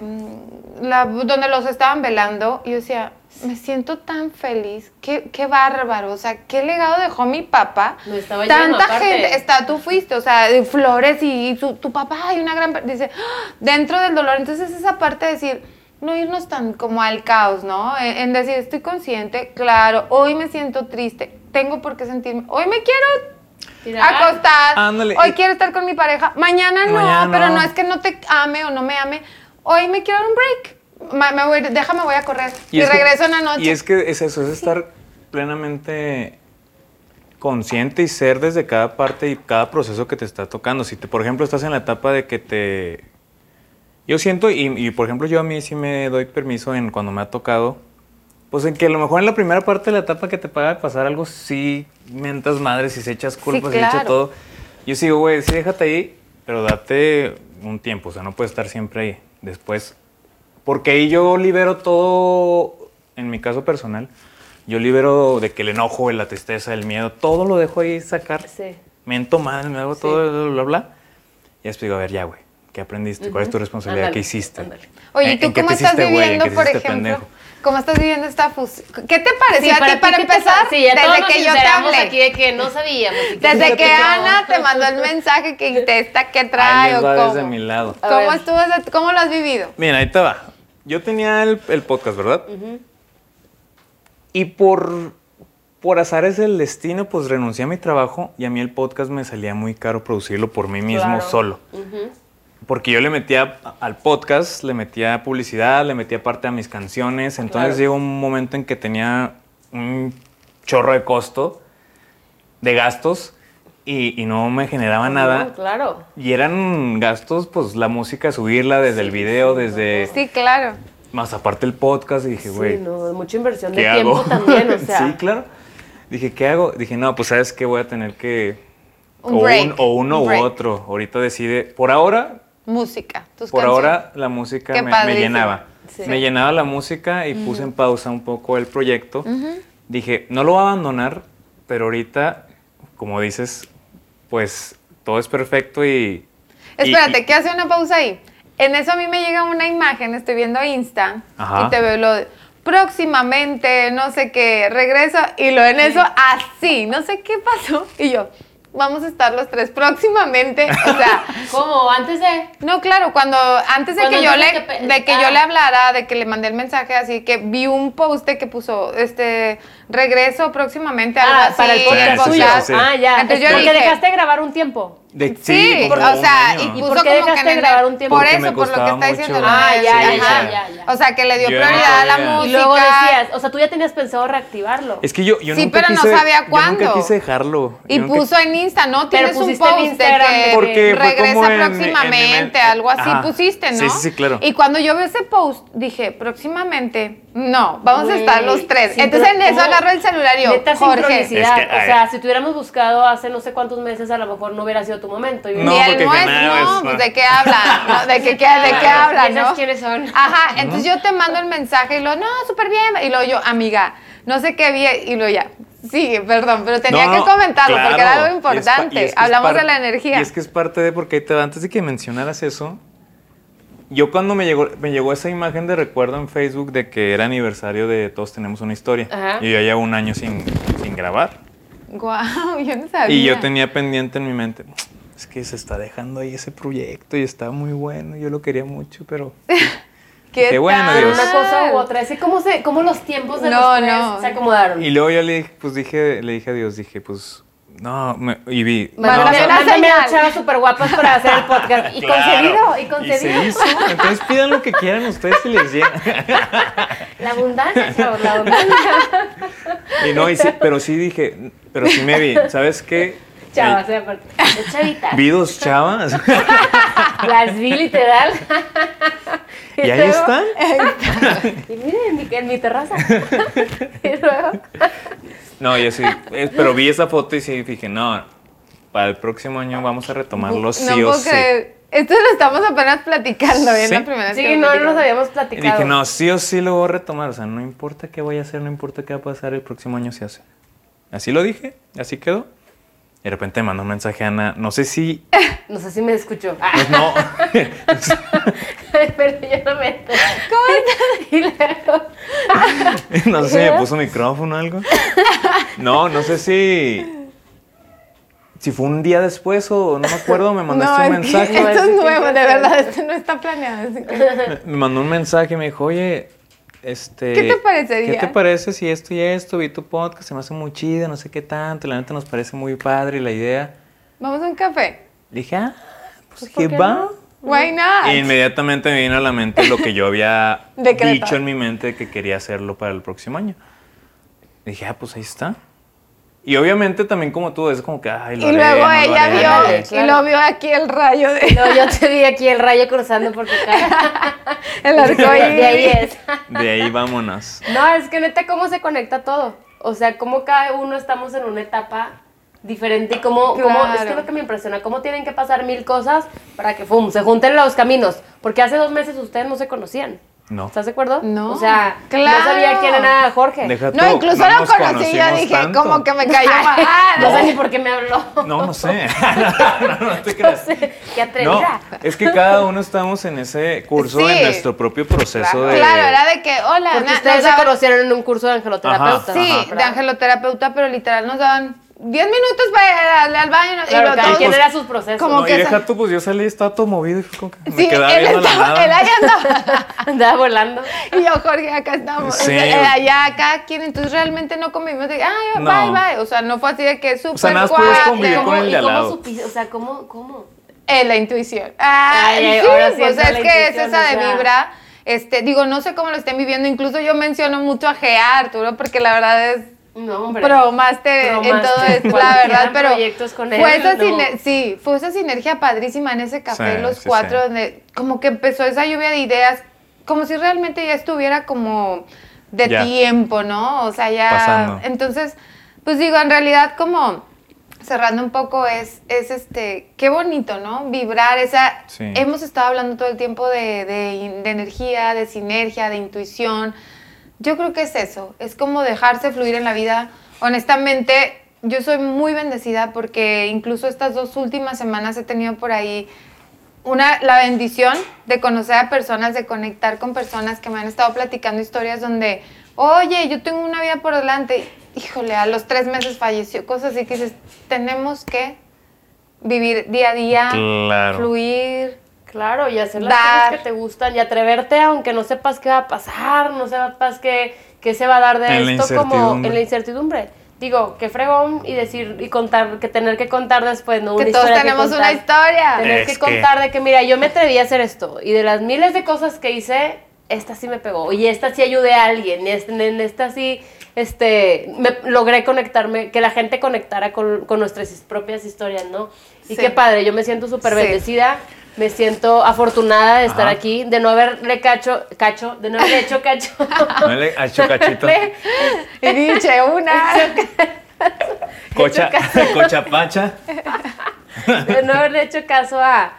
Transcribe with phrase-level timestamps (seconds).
[0.81, 2.61] la- donde los estaban velando?
[2.65, 3.11] Y yo decía,
[3.43, 7.97] me siento tan feliz, qué, qué bárbaro, o sea, qué legado dejó mi papá.
[8.05, 11.75] No, estaba Tanta lleno, gente, está, tú fuiste, o sea, de flores y, y tu,
[11.75, 13.53] tu papá hay una gran, dice, ¡ah!
[13.59, 15.63] dentro del dolor, entonces esa parte de decir,
[16.01, 17.97] no irnos tan como al caos, ¿no?
[17.97, 22.65] En, en decir, estoy consciente, claro, hoy me siento triste, tengo por qué sentirme, hoy
[22.67, 23.37] me quiero
[23.83, 24.13] Tirar.
[24.15, 24.77] acostar.
[24.77, 26.33] Ándale, Hoy quiero estar con mi pareja.
[26.35, 27.55] Mañana no, Mañana pero no.
[27.55, 29.21] no es que no te ame o no me ame.
[29.63, 30.78] Hoy me quiero dar un break.
[31.13, 32.51] Ma- me voy- déjame, voy a correr.
[32.71, 33.61] Y, que- regreso en la noche.
[33.63, 34.91] Y es que es eso, es estar
[35.31, 36.37] plenamente
[37.39, 40.83] consciente y ser desde cada parte y cada proceso que te está tocando.
[40.83, 43.05] Si, te, por ejemplo, estás en la etapa de que te...
[44.07, 47.11] Yo siento, y, y, por ejemplo, yo a mí sí me doy permiso en cuando
[47.11, 47.77] me ha tocado,
[48.49, 50.49] pues en que a lo mejor en la primera parte de la etapa que te
[50.49, 53.95] paga pasar algo, sí mentas madres y se echas culpas y claro.
[53.97, 54.31] echas todo.
[54.87, 58.67] Yo sigo, güey, sí déjate ahí, pero date un tiempo, o sea, no puedes estar
[58.67, 59.17] siempre ahí.
[59.43, 59.95] Después
[60.69, 64.07] porque ahí yo libero todo, en mi caso personal,
[64.67, 68.47] yo libero de que el enojo, la tristeza, el miedo, todo lo dejo ahí sacar.
[68.47, 68.75] Sí.
[69.03, 70.01] Mento madre, me hago Sí.
[70.01, 70.89] todo, bla, bla, bla.
[71.63, 72.39] Y después digo, a ver, ya, güey,
[72.71, 73.31] ¿qué aprendiste?
[73.31, 74.09] ¿Cuál es tu responsabilidad?
[74.09, 74.61] Ándale, ¿Qué hiciste?
[74.61, 74.87] ándale.
[75.13, 76.89] Oye, ¿y ¿En- tú cómo estás hiciste, viviendo, por ejemplo?
[76.91, 77.27] pendejo?
[77.63, 78.85] ¿Cómo estás viviendo esta fusión?
[79.07, 80.67] ¿Qué te pareció Sí, a ti para ¿qué te empezar?
[80.69, 81.97] Sí, ya desde que yo te hablé.
[81.97, 83.19] aquí de que no sabíamos.
[83.19, 83.91] que Desde que.
[83.91, 87.33] Ana te mandó el mensaje que te está, ¿qué Ahí trae les o va cómo?
[87.33, 87.95] desde mi lado.
[87.99, 88.57] ¿Cómo estuvo?
[88.91, 89.71] ¿Cómo lo has vivido?
[89.77, 90.43] Mira, ahí te va.
[90.89, 92.45] Yo tenía el, el podcast, ¿verdad?
[94.33, 95.11] Y por,
[95.81, 99.23] por azares del destino, pues renuncié a mi trabajo y a mí el podcast me
[99.23, 101.21] salía muy caro producirlo por mí mismo Claro.
[101.29, 101.59] solo.
[102.65, 107.37] Porque yo le metía al podcast, le metía publicidad, le metía parte a mis canciones.
[107.37, 107.79] Entonces Claro.
[107.79, 109.35] llegó un momento en que tenía
[109.71, 110.11] un
[110.65, 111.61] chorro de costo,
[112.61, 113.35] de gastos,
[113.89, 115.53] y, y no me generaba nada.
[115.55, 116.03] Claro.
[116.15, 120.07] Y eran gastos, pues la música, subirla desde el video, desde...
[120.13, 120.75] Sí, claro.
[121.11, 124.29] Más aparte el podcast, y dije, güey, sí, no, mucha inversión de ¿qué tiempo hago?
[124.29, 124.99] también, o sea.
[124.99, 125.45] sí, claro.
[126.11, 126.71] Dije, ¿qué hago?
[126.71, 128.59] Dije, no, pues sabes que voy a tener que...
[129.23, 130.85] Un o, break, o uno un u otro.
[130.87, 131.63] Ahorita decide.
[131.63, 133.25] Por ahora, Música.
[133.35, 133.89] Tus por canciones.
[133.89, 135.65] ahora la música me, llenaba.
[135.87, 136.03] Sí.
[136.07, 139.25] Me llenaba la música y puse en pausa un poco el proyecto.
[139.87, 141.23] Dije, no lo voy a abandonar,
[141.65, 142.47] pero ahorita,
[142.95, 143.67] como dices,
[144.29, 145.89] pues todo es perfecto y...
[145.89, 146.25] y-
[146.77, 148.19] Espérate, y- ¿qué hace una pausa ahí?
[148.57, 151.65] En eso a mí me llega una imagen, estoy viendo Insta Ajá.
[151.65, 152.27] y te veo lo de
[152.63, 157.87] próximamente, no sé qué, regreso y lo en eso así, no sé qué pasó.
[157.97, 158.29] Y yo,
[158.71, 161.89] vamos a estar los tres próximamente, o sea, ¿Cómo?
[161.89, 162.49] Antes de.
[162.59, 165.21] no, claro, cuando antes de Cuando que yo le de que de que ah.
[165.23, 168.47] yo le hablara, de que le mandé el mensaje así que vi un post que
[168.47, 172.45] puso este regreso próximamente algo Ah, así, para el podcast Sí, tuyo.
[172.57, 172.73] sí, sí.
[172.75, 173.21] Ah, ya.
[173.21, 174.99] Entonces yo Porque dije- dejaste de grabar un tiempo.
[175.13, 177.97] de- Sí, o sea, y ¿Y puso por qué como dejaste que de grabar un
[177.97, 178.15] tiempo?
[178.15, 179.41] Por eso, por lo que está diciendo.
[179.43, 180.83] Ah, ya, ya, ya, ya.
[180.93, 182.45] O sea, que le dio Yo prioridad a la música.
[182.47, 184.99] Y luego decías, o sea, tú ya tenías pensado reactivarlo.
[185.01, 186.93] Es que yo, yo Sí, nunca pero no quise- sabía Yo nunca cuándo.
[186.93, 187.79] quise dejarlo.
[187.87, 189.09] Y Yo nunca- puso en Insta, ¿no?
[189.09, 193.01] Tienes un en post de que Porque regresa como en- en- próximamente, en- algo así
[193.09, 193.21] Ajá.
[193.21, 193.77] pusiste, ¿no?
[193.79, 194.39] Sí, sí, sí, claro.
[194.41, 198.97] Y cuando yo veo ese post, dije, próximamente, no, vamos a estar los tres.
[198.97, 201.21] Entonces en eso agarro el celular y yo, Neta Jorge.
[201.21, 204.53] Es que, o sea, si tuviéramos buscado hace no sé cuántos meses, a lo mejor
[204.53, 205.49] no hubiera sido tu momento.
[205.49, 206.81] Y No, el porque nuestro, ganabas, no, ¿no?
[206.83, 208.05] pues de qué hablan, ¿no?
[208.07, 209.53] de qué, qué- de qué hablan, ¿no?
[209.55, 210.05] quiénes son.
[210.13, 213.03] Ajá, entonces yo te mando el mensaje y lo, no, súper bien.
[213.03, 213.93] Y luego yo, amiga,
[214.29, 215.47] no sé qué vi, y lo ya.
[215.89, 219.05] Sí, perdón, pero tenía No, que comentarlo porque era algo es importante.
[219.05, 220.19] es que Hablamos de la energía.
[220.19, 222.77] Y es que es parte de, porque te antes de que mencionaras eso,
[223.89, 227.25] yo cuando me llegó, me llegó esa imagen de recuerdo en Facebook de que era
[227.25, 229.07] aniversario de Todos Tenemos una Historia.
[229.09, 229.39] Ajá.
[229.41, 230.45] Y yo ya llevo un año sin,
[230.83, 231.39] sin grabar.
[231.87, 233.15] Guau, yo no sabía.
[233.15, 234.63] Y yo tenía pendiente en mi mente,
[235.17, 238.63] es que se está dejando ahí ese proyecto y está muy bueno, yo lo quería
[238.63, 239.33] mucho, pero...
[240.31, 240.93] ¿Qué, Qué bueno?
[240.95, 241.17] Dios.
[241.19, 242.01] Una cosa u otra.
[242.19, 244.21] Como, se, como los tiempos de No, los tres no.
[244.21, 244.83] se acomodaron.
[244.83, 247.43] Y luego yo le dije, pues dije, le dije a Dios, dije, pues,
[247.81, 248.91] no, me- y vi...
[248.97, 251.95] Mándame no, Mándame a chavas súper guapas para hacer el podcast.
[251.95, 252.23] Y claro.
[252.51, 253.41] concedido, y Y concedido.
[253.41, 253.59] se hizo.
[253.89, 255.91] Entonces pidan lo que quieran ustedes y les llega.
[257.19, 258.75] La abundancia, chavos, la abundancia.
[260.09, 263.17] Y no, y sí, pero sí dije, pero sí me vi, ¿sabes qué?
[263.53, 264.23] Chavas, eh, aparte.
[264.37, 265.15] De chavitas.
[265.17, 266.13] Vi dos chavas
[267.27, 268.33] Las vi literal.
[269.77, 270.43] y ahí luego- están.
[271.67, 272.95] Y miren, en mi, en mi terraza.
[274.03, 274.51] y luego.
[275.59, 278.23] No, yo sí, eh, pero vi esa foto y sí dije, no,
[278.93, 281.29] para el próximo año vamos a retomarlo no sí o sí.
[281.91, 283.87] Esto lo estamos apenas platicando, ¿eh?
[283.87, 283.93] Sí.
[283.95, 285.71] la primera vez que Sí, lo no, nos habíamos Y platicado.
[285.73, 288.37] dije, no, sí o sí lo voy a retomar, o sea, no importa qué voy
[288.37, 290.41] a hacer, no importa qué va a pasar, el próximo año se hace.
[291.11, 292.45] Así lo dije, así quedó.
[293.21, 295.23] Y de repente me mandó un mensaje a Ana, no sé si...
[295.69, 296.57] No sé si me escuchó.
[296.73, 297.13] Pues no.
[297.53, 299.99] pero yo no me...
[300.49, 302.07] ¿Cómo Y luego...
[303.27, 304.81] no sé si me puso micrófono o algo.
[305.77, 307.05] No, no sé si...
[308.57, 311.55] Si fue un día después o no me acuerdo, me mandaste un mensaje.
[311.55, 313.93] Esto es nuevo, de verdad, esto no está planeado.
[313.93, 316.29] que- Me mandó un mensaje y me dijo, oye,
[316.83, 317.33] este...
[317.33, 318.11] ¿Qué te parecería?
[318.13, 319.57] ¿Qué te parece si esto y esto?
[319.57, 321.87] Vi tu podcast, se me hace muy chido, no sé qué tanto.
[321.87, 323.75] La neta nos parece muy padre la idea.
[324.19, 325.01] Vamos a un café.
[325.31, 325.73] Le dije, ah,
[326.29, 326.93] pues, Pues, ¿por que qué va.
[326.95, 327.11] no?
[327.41, 328.07] Why not?
[328.07, 331.95] E inmediatamente me vino a la mente lo que yo había dicho en mi mente
[331.95, 333.55] que quería hacerlo para el próximo año.
[334.65, 335.55] Dije, ah, pues ahí está.
[336.49, 339.23] Y obviamente también como tú, es como que, ay, lo Y haré, luego no ella
[339.25, 339.37] haré".
[339.37, 340.07] vio y claro.
[340.07, 343.51] lo vio aquí el rayo de No, yo te vi aquí el rayo cruzando porque
[343.51, 344.35] acá.
[344.83, 346.17] el arco De ahí es.
[346.49, 347.61] De ahí vámonos.
[347.71, 349.57] No, es que neta, cómo se conecta todo.
[349.77, 352.13] O sea, cómo cada uno estamos en una etapa
[352.63, 354.15] diferente y cómo, cómo- es que Claro.
[354.21, 356.25] lo que me impresiona, cómo tienen que pasar mil cosas
[356.55, 358.23] para que, ¡fum!, se junten los caminos.
[358.41, 360.19] Porque hace dos meses ustedes no se conocían.
[360.49, 360.65] No.
[360.65, 361.19] ¿Estás de acuerdo?
[361.21, 361.51] No.
[361.51, 362.39] O sea, Claro.
[362.39, 363.67] no sabía quién era Jorge.
[363.67, 365.83] Deja No, tú, incluso no lo conocí, yo dije, tanto.
[365.83, 366.79] como que me cayó mal.
[367.19, 368.23] No sé ni por qué me habló.
[368.47, 369.07] No, no sé.
[369.99, 370.61] no, no te creas.
[370.65, 371.23] Qué No,
[371.59, 371.79] atrevida.
[372.01, 374.25] es que cada uno estamos en ese curso, Sí.
[374.25, 375.77] en nuestro propio proceso de...
[375.77, 379.33] Claro, era de que, hola, Porque na- ustedes se conocieron en un curso de angeloterapeuta.
[379.33, 383.83] Sí, Ajá, de angeloterapeuta, pero literal nos daban 10 minutos para darle al baño.
[383.83, 385.19] y Claro, lo- cada todos- quien era sus procesos.
[385.21, 387.51] como No, que y deja tú, pues yo salí, estaba todo movido y fue como
[387.51, 388.85] que me Sí, quedaba él, viendo la estaba, nada.
[388.85, 389.87] él allá andaba.
[390.07, 390.81] Andaba volando.
[391.11, 392.35] Y yo, Jorge, acá estamos.
[392.35, 392.51] Sí.
[392.53, 393.81] Él allá, cada quien.
[393.81, 395.65] Entonces realmente no convivimos de, ay, No.
[395.69, 396.19] bye, bye.
[396.21, 398.09] O sea, no fue así de que súper sea, nada más puedes cuate.
[398.09, 399.09] convivir con ¿Cómo- el de y al cómo lado.
[399.11, 399.43] supiste?
[399.43, 400.07] O sea, ¿cómo?
[400.07, 400.45] ¿Cómo?
[400.87, 401.73] Eh, la intuición.
[401.77, 404.33] Ah, Ay, ay, sí, ahora sí pues es que es esa de o sea.
[404.33, 404.71] vibra.
[405.05, 406.67] Este, digo, no sé cómo lo estén viviendo.
[406.67, 409.61] Incluso yo menciono mucho a Gea, Arturo, porque la verdad es
[410.05, 410.43] No, hombre.
[410.43, 414.17] pro master en todo esto, la verdad, pero proyectos con fue esa no.
[414.43, 417.43] sí, fue esa sinergia padrísima en ese café, Sí, los sí, cuatro, sí.
[417.47, 419.61] donde como que empezó esa lluvia de ideas,
[420.05, 422.05] como si realmente ya estuviera como
[422.51, 422.83] de Ya.
[422.83, 423.83] tiempo, ¿no?
[423.85, 424.29] O sea, ya.
[424.29, 424.79] Pasando.
[424.83, 425.35] Entonces,
[425.83, 427.27] pues digo, en realidad como
[427.81, 430.85] cerrando un poco es, es este, qué bonito, ¿no?
[430.89, 432.11] Vibrar esa, Sí.
[432.15, 436.75] hemos estado hablando todo el tiempo de, de- de energía, de sinergia, de intuición.
[437.39, 440.09] Yo creo que es eso, es como dejarse fluir en la vida.
[440.41, 446.07] Honestamente, yo soy muy bendecida porque incluso estas dos últimas semanas he tenido por ahí
[446.83, 451.13] una, la bendición de conocer a personas, de conectar con personas que me han estado
[451.13, 452.41] platicando historias donde,
[452.75, 457.05] oye, yo tengo una vida por delante, híjole, a los tres meses falleció, cosas así
[457.05, 457.33] que dices,
[457.67, 458.55] tenemos que
[459.41, 461.17] vivir día a día, Claro.
[461.17, 461.97] fluir.
[462.31, 463.45] Claro, y hacer las Dar.
[463.45, 467.19] cosas que te gustan y atreverte aunque no sepas qué va a pasar, no sepas
[467.19, 469.47] qué, qué se va a dar de En esto como incertidumbre.
[469.49, 470.29] en la incertidumbre.
[470.59, 474.17] Digo, qué fregón y decir y contar, que tener que contar después, ¿no?
[474.17, 475.13] Que Una todos historia tenemos una contar.
[475.15, 475.75] historia.
[475.79, 478.31] Tener Es que que- contar de que, mira, yo me atreví a hacer esto y
[478.33, 481.93] de las miles de cosas que hice, esta sí me pegó y esta sí ayudé
[481.93, 483.61] a alguien y este- en esta sí
[483.95, 489.09] este, me, logré conectarme, que la gente conectara con, con nuestras propias historias, ¿no?
[489.49, 489.57] Y Sí.
[489.57, 490.77] qué padre, yo me siento súper Sí.
[490.77, 491.37] bendecida,
[491.79, 493.51] me siento afortunada de estar Ajá.
[493.57, 496.51] aquí, de no haberle cacho, cacho, de no haberle hecho cacho.
[497.01, 498.07] No le ha hecho cachito.
[499.01, 499.93] Y dije una.
[501.75, 502.09] Cocha,
[502.53, 503.31] cochapacha.
[504.67, 506.13] de no haberle hecho caso a,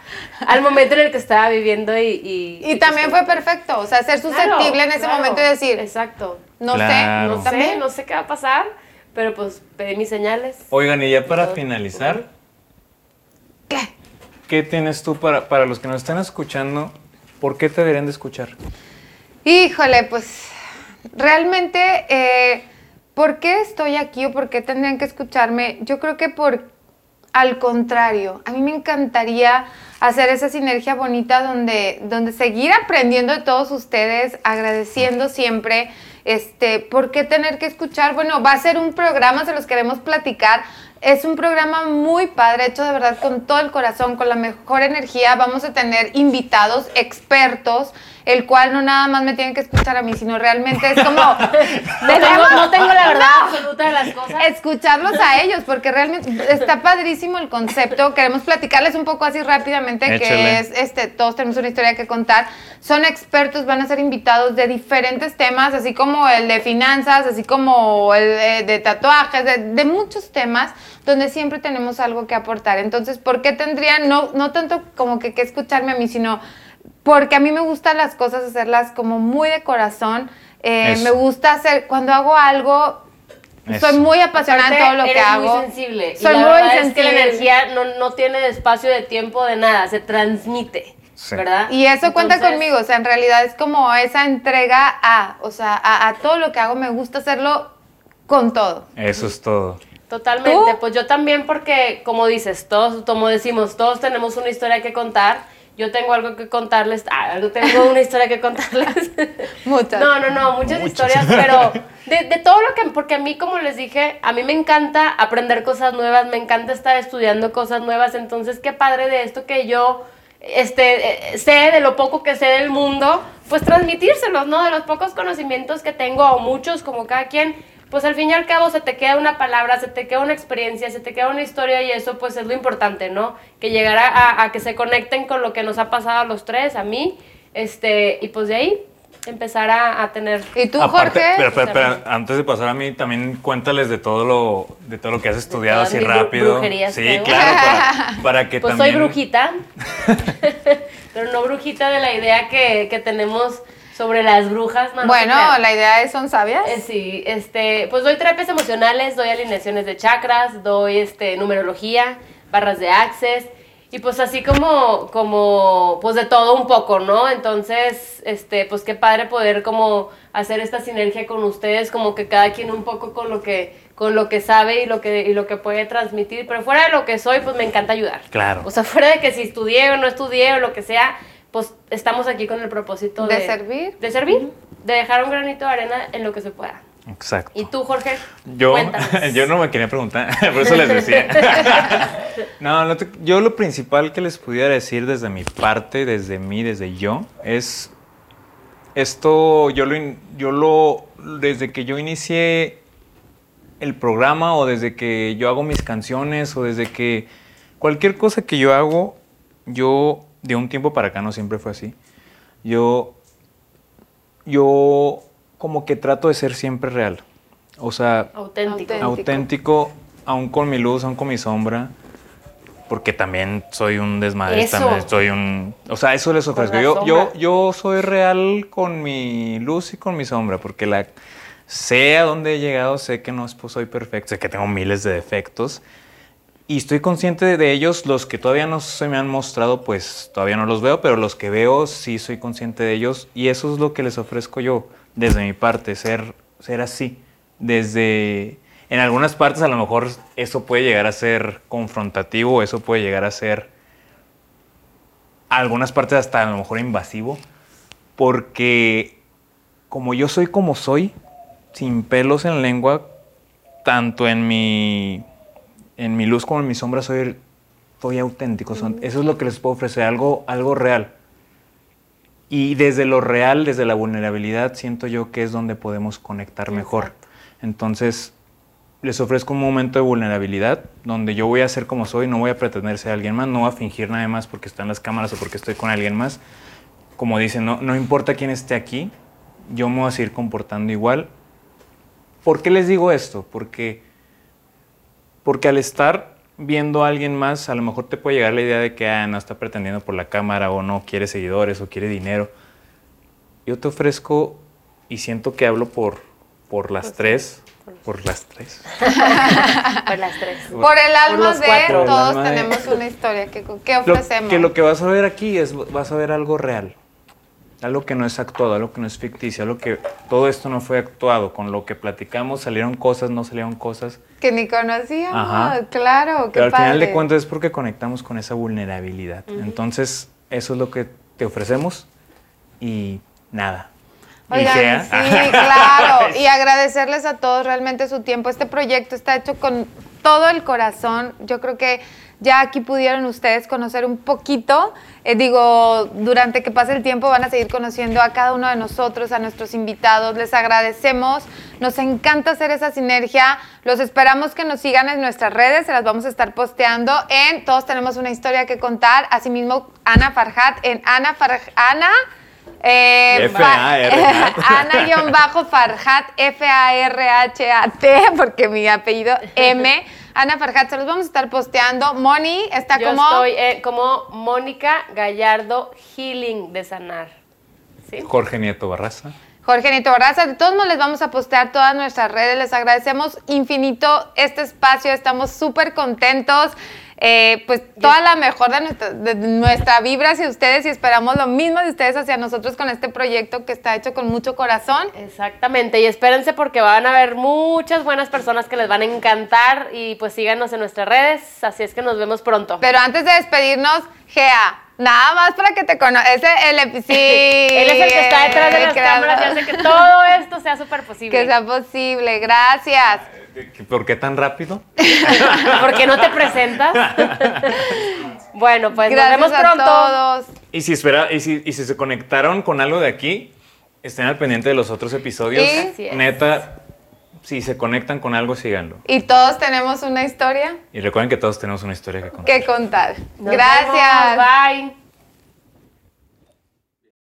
[0.47, 2.07] al momento en el que estaba viviendo y...
[2.63, 5.45] Y, Y también fue perfecto, o sea, ser susceptible Claro, en ese claro, momento y
[5.45, 6.39] decir, Exacto.
[6.59, 7.33] no Claro.
[7.35, 7.71] sé, No también.
[7.71, 8.67] sé, no sé qué va a pasar,
[9.15, 10.57] pero pues pedí mis señales.
[10.71, 12.25] Oigan, y ya para finalizar.
[14.51, 16.93] ¿Qué tienes tú para, para los que nos están escuchando?
[17.41, 18.49] ¿Por qué te deberían de escuchar?
[19.45, 20.49] Híjole, pues
[21.17, 22.65] realmente, eh,
[23.15, 25.79] ¿por qué estoy aquí o por qué tendrían que escucharme?
[25.83, 26.69] Yo creo que por,
[27.33, 29.67] al contrario, a mí me encantaría
[30.01, 35.93] hacer esa sinergia bonita donde, donde seguir aprendiendo de todos ustedes, agradeciendo siempre.
[36.25, 38.15] Este, ¿Por qué tener que escuchar?
[38.15, 40.65] Bueno, va a ser un programa, se los queremos platicar.
[41.01, 44.83] Es un programa muy padre, hecho de verdad con todo el corazón, con la mejor
[44.83, 45.35] energía.
[45.35, 47.95] Vamos a tener invitados, expertos,
[48.27, 51.23] el cual no nada más me tienen que escuchar a mí, sino realmente es como...
[52.03, 54.43] No tengo, no tengo la verdad absoluta de las cosas.
[54.49, 58.13] escucharlos a ellos, porque realmente está padrísimo el concepto.
[58.15, 60.19] Queremos platicarles un poco así rápidamente, Échale.
[60.19, 62.47] que es, este, todos tenemos una historia que contar.
[62.81, 67.45] Son expertos, van a ser invitados de diferentes temas, así como el de finanzas, así
[67.45, 70.73] como el de, de tatuajes, de, de muchos temas,
[71.05, 72.79] donde siempre tenemos algo que aportar.
[72.79, 76.41] Entonces, ¿por qué tendrían, no, no tanto como que, que escucharme a mí, sino
[77.03, 80.31] porque a mí me gustan las cosas, hacerlas como muy de corazón.
[80.63, 83.03] Eh, me gusta hacer, cuando hago algo,
[83.67, 83.89] Eso.
[83.89, 85.57] Soy muy apasionada en Aparte, todo lo que hago.
[85.57, 86.17] muy sensible.
[86.17, 87.23] Soy y la muy verdad es que la sensible.
[87.23, 91.37] energía no, no tiene espacio de tiempo de nada, se transmite, Sí.
[91.37, 91.71] ¿verdad?
[91.71, 95.75] Y eso cuenta conmigo, o sea, en realidad es como esa entrega a, o sea,
[95.83, 97.71] a, a todo lo que hago me gusta hacerlo
[98.27, 98.87] con todo.
[98.97, 99.79] Eso es todo.
[100.11, 100.79] Totalmente, ¿Tú?
[100.81, 105.45] pues yo también porque, como dices, todos, como decimos, todos tenemos una historia que contar.
[105.79, 109.13] Yo tengo algo que contarles, ah, yo tengo una historia que contarles.
[109.65, 110.01] Muchas.
[110.01, 111.15] No, no, no, muchas, Muchas.
[111.15, 111.73] historias, pero
[112.05, 115.09] de, de todo lo que, porque a mí, como les dije, a mí me encanta
[115.09, 119.67] aprender cosas nuevas, me encanta estar estudiando cosas nuevas, entonces qué padre de esto que
[119.67, 120.05] yo
[120.41, 124.65] este, eh, sé, de lo poco que sé del mundo, pues transmitírselos, ¿no?
[124.65, 127.55] De los pocos conocimientos que tengo, o muchos, como cada quien,
[127.91, 130.33] pues al fin y al cabo se te queda una palabra, se te queda una
[130.33, 133.35] experiencia, se te queda una historia y eso pues es lo importante, ¿no?
[133.61, 136.45] Que llegara a, a que se conecten con lo que nos ha pasado a los
[136.45, 137.19] tres, a mí,
[137.55, 138.81] este, y pues de ahí
[139.27, 140.43] empezar a, a tener...
[140.55, 141.35] ¿Y tú, Aparte, Jorge?
[141.37, 145.13] pero, pero, pero, antes de pasar a mí, también cuéntales de todo lo, de todo
[145.13, 146.55] lo que has estudiado así rápido.
[146.55, 148.95] brujerías sí, claro, para, para que Pues también.
[148.95, 149.53] soy brujita,
[151.15, 153.63] pero no brujita de la idea que, que tenemos
[154.01, 154.95] sobre las brujas.
[154.95, 156.67] No, no Bueno, la idea es, ¿son sabias?
[156.67, 162.17] Eh, sí, este, pues doy terapias emocionales, doy alineaciones de chakras, doy este, numerología,
[162.51, 163.45] barras de access,
[163.91, 167.29] y pues así como, como, pues de todo un poco, ¿no?
[167.29, 172.55] Entonces, este, pues qué padre poder como hacer esta sinergia con ustedes, como que cada
[172.55, 175.47] quien un poco con lo que, con lo que sabe y lo que, y lo
[175.47, 178.23] que puede transmitir, pero fuera de lo que soy, pues me encanta ayudar.
[178.31, 178.63] Claro.
[178.65, 181.19] O sea, fuera de que si estudié o no estudié o lo que sea,
[181.51, 183.97] pues estamos aquí con el propósito De de, servir.
[183.99, 184.51] De servir,
[184.85, 186.83] de dejar un granito de arena en lo que se pueda.
[187.09, 187.51] Exacto.
[187.55, 188.17] ¿Y tú, Jorge?
[188.57, 189.09] Yo, Cuéntanos.
[189.35, 191.27] yo no me quería preguntar, por eso les decía.
[192.61, 196.63] No, no te- yo lo principal que les pudiera decir desde mi parte, desde mí,
[196.63, 197.91] desde yo, es
[198.95, 201.05] esto, yo lo, in- yo lo,
[201.41, 202.79] desde que yo inicié
[203.81, 207.29] el programa o desde que yo hago mis canciones o desde que
[207.79, 209.17] cualquier cosa que yo hago,
[209.67, 211.95] yo de un tiempo para acá no siempre fue así.
[212.65, 213.15] Yo
[214.47, 215.23] yo
[215.59, 217.21] como que trato de ser siempre real.
[217.79, 218.93] O sea, Auténtico.
[218.95, 219.05] Auténtico.
[219.05, 219.91] auténtico,
[220.25, 221.91] aún con mi luz, aún con mi sombra.
[222.89, 224.79] Porque también soy un desmadre, Eso.
[224.79, 225.75] también soy un...
[225.89, 226.81] O sea, eso les ofrezco.
[226.81, 231.07] Yo, yo, yo soy real con mi luz y con mi sombra, porque la,
[231.67, 234.67] sé a dónde he llegado, sé que no es- pues, soy perfecto, sé que tengo
[234.67, 235.83] miles de defectos.
[236.71, 240.57] Y estoy consciente de, ellos, los que todavía no se me han mostrado, pues todavía
[240.57, 243.27] no los veo, pero los que veo sí soy consciente de ellos.
[243.35, 247.19] Y eso es lo que les ofrezco yo, desde mi parte, ser, ser así.
[247.59, 253.03] Desde, en algunas partes a lo mejor eso puede llegar a ser confrontativo, eso puede
[253.03, 253.69] llegar a ser,
[255.49, 257.37] algunas partes hasta a lo mejor invasivo,
[258.15, 259.19] porque
[259.89, 261.13] como yo soy como soy,
[261.73, 263.09] sin pelos en lengua,
[263.85, 265.25] tanto en mi,
[266.01, 267.37] en mi luz como en mi sombra, soy,
[268.01, 268.75] soy auténtico.
[268.75, 271.13] son- eso es lo que les puedo ofrecer, algo, algo real.
[272.49, 277.05] Y desde lo real, desde la vulnerabilidad, siento yo que es donde podemos conectar mejor.
[277.05, 277.29] Exacto.
[277.63, 278.33] Entonces,
[279.03, 282.51] les ofrezco un momento de vulnerabilidad donde yo voy a ser como soy, no voy
[282.51, 285.33] a pretender ser alguien más, no voy a fingir nada más porque están las cámaras
[285.35, 286.41] o porque estoy con alguien más.
[287.17, 289.11] Como dicen, no, no importa quién esté aquí,
[289.75, 291.29] yo me voy a seguir comportando igual.
[292.43, 293.47] ¿Por qué les digo esto?
[293.51, 294.03] Porque,
[295.43, 298.79] porque al estar viendo a alguien más, a lo mejor te puede llegar la idea
[298.79, 302.09] de que ah, no está pretendiendo por la cámara o no quiere seguidores o quiere
[302.09, 302.51] dinero.
[303.67, 304.59] Yo te ofrezco,
[305.09, 306.19] y siento que hablo por,
[306.69, 307.63] por las tres,
[308.05, 308.83] por las tres.
[310.07, 310.59] Por las tres.
[310.71, 312.05] Por el alma de cuatro.
[312.05, 314.51] Todos alma de- tenemos una historia que, que Lo, ofrecemos.
[314.51, 316.95] que lo que vas a ver aquí es, vas a ver algo real.
[317.83, 320.81] Algo que no es actuado, algo que no es ficticio, algo que todo esto no
[320.81, 321.55] fue actuado.
[321.55, 324.21] Con lo que platicamos salieron cosas, no salieron cosas.
[324.39, 325.87] Que ni conocíamos, Ajá.
[325.91, 329.45] claro, qué Pero al final de cuentas es porque conectamos con esa vulnerabilidad.
[329.49, 332.07] Entonces, eso es lo que te ofrecemos
[332.81, 333.21] y
[333.51, 333.91] nada.
[334.51, 335.11] Oigan, sí,
[335.51, 336.37] claro.
[336.37, 338.51] Y agradecerles a todos realmente su tiempo.
[338.51, 339.87] Este proyecto está hecho con
[340.23, 341.33] todo el corazón.
[341.41, 342.01] Yo creo que
[342.41, 344.95] ya aquí pudieron ustedes conocer un poquito.
[345.25, 348.77] Eh, digo, durante que pase el tiempo van a seguir conociendo a cada uno de
[348.77, 350.37] nosotros, a nuestros invitados.
[350.37, 351.45] Les agradecemos.
[351.81, 353.59] Nos encanta hacer esa sinergia.
[353.85, 355.87] Los esperamos que nos sigan en nuestras redes.
[355.87, 359.27] Se las vamos a estar posteando en Todos tenemos una historia que contar.
[359.31, 361.61] Asimismo, Ana Farhat en Ana Farhat.
[361.77, 362.11] Ana.
[362.83, 365.13] Eh, F-A-R-H-A-T.
[365.13, 370.07] Ana-Farhat, F-A-R-H-A-T, porque mi apellido M.
[370.41, 372.15] Ana Farhat, se los vamos a estar posteando.
[372.15, 373.25] Moni está Yo como.
[373.25, 377.29] estoy eh, como Mónica Gallardo Healing de Sanar.
[378.09, 378.23] ¿Sí?
[378.27, 379.33] Jorge Nieto Barraza.
[379.63, 380.47] Jorge Nito Barraza.
[380.47, 382.57] De todos modos, les vamos a postear todas nuestras redes.
[382.57, 385.13] Les agradecemos infinito este espacio.
[385.13, 386.73] Estamos súper contentos.
[387.23, 391.47] Eh, pues toda la mejor de nuestra, de nuestra vibra hacia ustedes y esperamos lo
[391.47, 395.07] mismo de ustedes hacia nosotros con este proyecto que está hecho con mucho corazón.
[395.17, 399.89] Exactamente, y espérense porque van a haber muchas buenas personas que les van a encantar
[399.93, 402.79] y pues síganos en nuestras redes, así es que nos vemos pronto.
[402.81, 406.35] Pero antes de despedirnos, Gea, Nada más para que te conozca.
[406.35, 407.09] Ese, el, sí.
[407.09, 410.77] Él es el que está detrás de las cámaras y hace que todo esto sea
[410.77, 411.31] súper posible.
[411.31, 412.39] Que sea posible.
[412.39, 413.23] Gracias.
[413.89, 414.83] ¿Por qué tan rápido?
[415.81, 416.93] ¿Por qué no te presentas?
[418.53, 419.85] bueno, pues nos vemos pronto.
[419.85, 420.47] todos.
[420.71, 423.55] Y si, espera, y si, y si se conectaron con algo de aquí,
[424.03, 425.65] estén al pendiente de los otros episodios.
[425.97, 426.11] ¿Sí?
[426.13, 426.80] Neta,
[427.43, 428.99] si se conectan con algo, síganlo.
[429.07, 430.77] Y todos tenemos una historia.
[430.93, 432.45] Y recuerden que todos tenemos una historia que contar.
[432.61, 433.15] Que contar.
[433.39, 434.37] Nos Gracias.
[434.37, 434.91] vemos.
[434.91, 435.00] Bye.